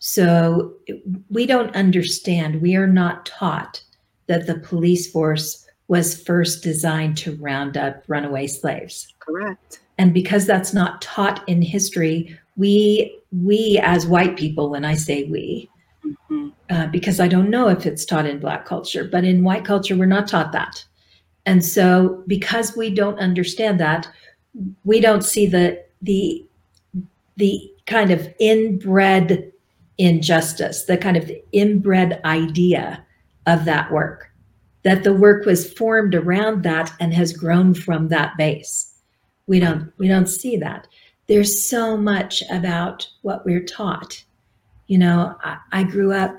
So 0.00 0.74
we 1.30 1.46
don't 1.46 1.74
understand. 1.74 2.60
We 2.60 2.76
are 2.76 2.86
not 2.86 3.26
taught 3.26 3.82
that 4.26 4.46
the 4.46 4.58
police 4.58 5.10
force 5.10 5.66
was 5.88 6.20
first 6.20 6.62
designed 6.62 7.16
to 7.18 7.36
round 7.36 7.76
up 7.76 8.02
runaway 8.08 8.46
slaves. 8.46 9.14
Correct. 9.20 9.80
And 9.98 10.12
because 10.12 10.46
that's 10.46 10.74
not 10.74 11.00
taught 11.00 11.46
in 11.48 11.62
history, 11.62 12.36
we 12.56 13.18
we 13.44 13.80
as 13.82 14.06
white 14.06 14.36
people, 14.36 14.70
when 14.70 14.84
I 14.84 14.94
say 14.94 15.24
we, 15.24 15.68
mm-hmm. 16.04 16.48
uh, 16.70 16.86
because 16.88 17.20
I 17.20 17.28
don't 17.28 17.50
know 17.50 17.68
if 17.68 17.86
it's 17.86 18.04
taught 18.04 18.26
in 18.26 18.38
black 18.38 18.64
culture, 18.64 19.04
but 19.04 19.24
in 19.24 19.44
white 19.44 19.64
culture, 19.64 19.96
we're 19.96 20.06
not 20.06 20.28
taught 20.28 20.52
that. 20.52 20.84
And 21.46 21.64
so 21.64 22.22
because 22.26 22.76
we 22.76 22.90
don't 22.90 23.18
understand 23.18 23.78
that, 23.80 24.08
we 24.84 25.00
don't 25.00 25.24
see 25.24 25.46
the 25.46 25.82
the 26.02 26.44
the 27.36 27.70
kind 27.86 28.10
of 28.10 28.32
inbred 28.38 29.52
injustice, 29.98 30.84
the 30.84 30.96
kind 30.96 31.16
of 31.16 31.30
inbred 31.52 32.20
idea 32.24 33.04
of 33.46 33.64
that 33.64 33.92
work, 33.92 34.30
that 34.82 35.04
the 35.04 35.14
work 35.14 35.44
was 35.44 35.72
formed 35.72 36.14
around 36.14 36.62
that 36.62 36.92
and 37.00 37.12
has 37.12 37.32
grown 37.32 37.74
from 37.74 38.08
that 38.08 38.36
base. 38.36 38.93
We 39.46 39.60
don't 39.60 39.92
we 39.98 40.08
don't 40.08 40.28
see 40.28 40.56
that. 40.58 40.86
There's 41.26 41.64
so 41.64 41.96
much 41.96 42.42
about 42.50 43.08
what 43.22 43.44
we're 43.44 43.64
taught. 43.64 44.22
You 44.86 44.98
know, 44.98 45.36
I, 45.42 45.56
I 45.72 45.82
grew 45.84 46.12
up 46.12 46.34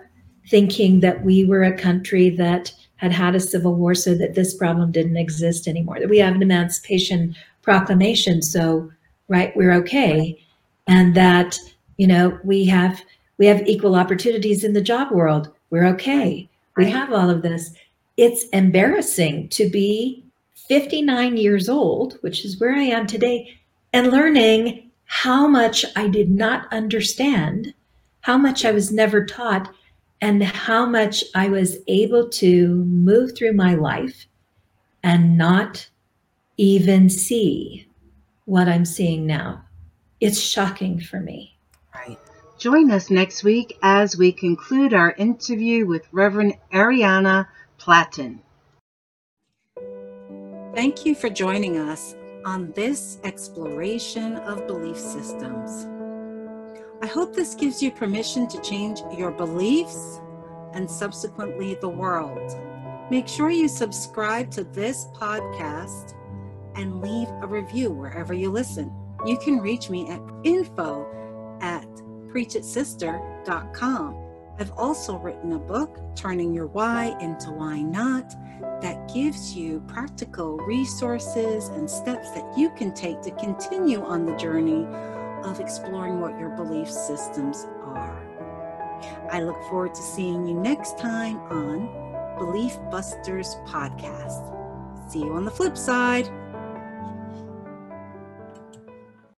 thinking 0.48 1.00
that 1.00 1.24
we 1.24 1.46
were 1.46 1.64
a 1.64 1.76
country 1.76 2.30
that 2.30 2.72
had 2.98 3.12
had 3.12 3.36
a 3.36 3.40
civil 3.40 3.76
war 3.76 3.96
so 3.96 4.16
that 4.16 4.36
this 4.36 4.54
problem 4.54 4.92
didn't 4.92 5.18
exist 5.18 5.68
anymore, 5.68 6.00
that 6.00 6.10
we 6.10 6.20
have 6.20 6.36
an 6.36 6.42
emancipation 6.42 7.36
proclamation, 7.62 8.42
so 8.42 8.90
right, 9.28 9.56
we're 9.56 9.74
okay. 9.74 10.40
And 10.88 11.16
that, 11.16 11.58
you 11.98 12.08
know, 12.08 12.40
we 12.44 12.66
have 12.66 13.02
we 13.38 13.48
have 13.48 13.68
equal 13.68 13.96
opportunities 13.96 14.64
in 14.64 14.74
the 14.74 14.82
job 14.82 15.12
world. 15.12 15.50
We're 15.72 15.88
okay. 15.88 16.48
We 16.78 16.90
have 16.90 17.12
all 17.12 17.30
of 17.30 17.42
this. 17.42 17.72
It's 18.18 18.48
embarrassing 18.50 19.50
to 19.50 19.70
be 19.70 20.24
59 20.68 21.38
years 21.38 21.70
old, 21.70 22.18
which 22.22 22.44
is 22.46 22.60
where 22.60 22.76
I 22.76 22.84
am 22.84 23.08
today, 23.08 23.58
and 23.94 24.12
learning 24.12 24.92
how 25.06 25.48
much 25.48 25.86
I 25.96 26.08
did 26.08 26.30
not 26.30 26.72
understand, 26.74 27.74
how 28.22 28.38
much 28.38 28.66
I 28.66 28.72
was 28.72 28.92
never 28.92 29.26
taught, 29.26 29.74
and 30.22 30.44
how 30.44 30.86
much 30.86 31.24
I 31.36 31.50
was 31.50 31.78
able 31.88 32.30
to 32.30 32.68
move 32.86 33.36
through 33.36 33.54
my 33.54 33.76
life 33.76 34.28
and 35.04 35.38
not 35.38 35.88
even 36.58 37.10
see 37.10 37.88
what 38.46 38.68
I'm 38.68 38.86
seeing 38.86 39.28
now. 39.28 39.66
It's 40.20 40.40
shocking 40.40 41.00
for 41.00 41.20
me. 41.20 41.58
Right. 41.94 42.18
Join 42.58 42.90
us 42.90 43.10
next 43.10 43.44
week 43.44 43.78
as 43.84 44.18
we 44.18 44.32
conclude 44.32 44.94
our 44.94 45.12
interview 45.12 45.86
with 45.86 46.08
Reverend 46.12 46.56
Ahriana 46.72 47.48
Platten. 47.78 48.40
Thank 50.76 51.06
you 51.06 51.16
for 51.16 51.30
joining 51.30 51.78
us 51.78 52.16
on 52.44 52.74
this 52.74 53.20
exploration 53.24 54.36
of 54.36 54.68
belief 54.68 54.98
systems. 54.98 55.88
I 57.02 57.08
hope 57.08 57.34
this 57.34 57.56
gives 57.56 57.82
you 57.82 57.92
permission 57.92 58.46
to 58.50 58.60
change 58.60 59.00
your 59.18 59.32
beliefs 59.32 60.20
and 60.74 60.92
subsequently 60.92 61.76
the 61.76 61.88
world. 61.88 62.58
Make 63.10 63.26
sure 63.26 63.50
you 63.50 63.70
subscribe 63.70 64.52
to 64.52 64.66
this 64.66 65.06
podcast 65.14 66.14
and 66.76 67.02
leave 67.02 67.30
a 67.42 67.48
review 67.48 67.92
wherever 67.92 68.34
you 68.34 68.52
listen. 68.52 68.92
You 69.26 69.38
can 69.38 69.62
reach 69.62 69.90
me 69.90 70.10
at 70.10 70.22
info 70.44 71.08
at 71.62 71.88
preachitsister.com. 72.28 74.25
I've 74.58 74.72
also 74.78 75.18
written 75.18 75.54
a 75.54 75.60
book, 75.60 76.00
Turning 76.16 76.54
Your 76.54 76.68
Why 76.68 77.18
into 77.20 77.52
Why 77.52 77.82
Not, 77.82 78.36
that 78.82 79.14
gives 79.14 79.56
you 79.56 79.82
practical 79.88 80.58
resources 80.58 81.68
and 81.70 81.90
steps 81.90 82.32
that 82.32 82.58
you 82.58 82.70
can 82.72 82.94
take 82.94 83.22
to 83.22 83.32
continue 83.32 84.02
on 84.02 84.26
the 84.26 84.36
journey 84.38 84.86
of 85.44 85.60
exploring 85.60 86.22
what 86.22 86.40
your 86.40 86.50
belief 86.50 86.90
systems 86.90 87.68
are. 87.84 88.26
I 89.30 89.42
look 89.42 89.62
forward 89.64 89.94
to 89.94 90.02
seeing 90.02 90.48
you 90.48 90.54
next 90.54 90.98
time 90.98 91.38
on 91.52 92.38
Belief 92.38 92.78
Busters 92.90 93.56
Podcast. 93.68 94.52
See 95.12 95.20
you 95.20 95.34
on 95.34 95.44
the 95.44 95.52
flip 95.52 95.78
side. 95.78 96.30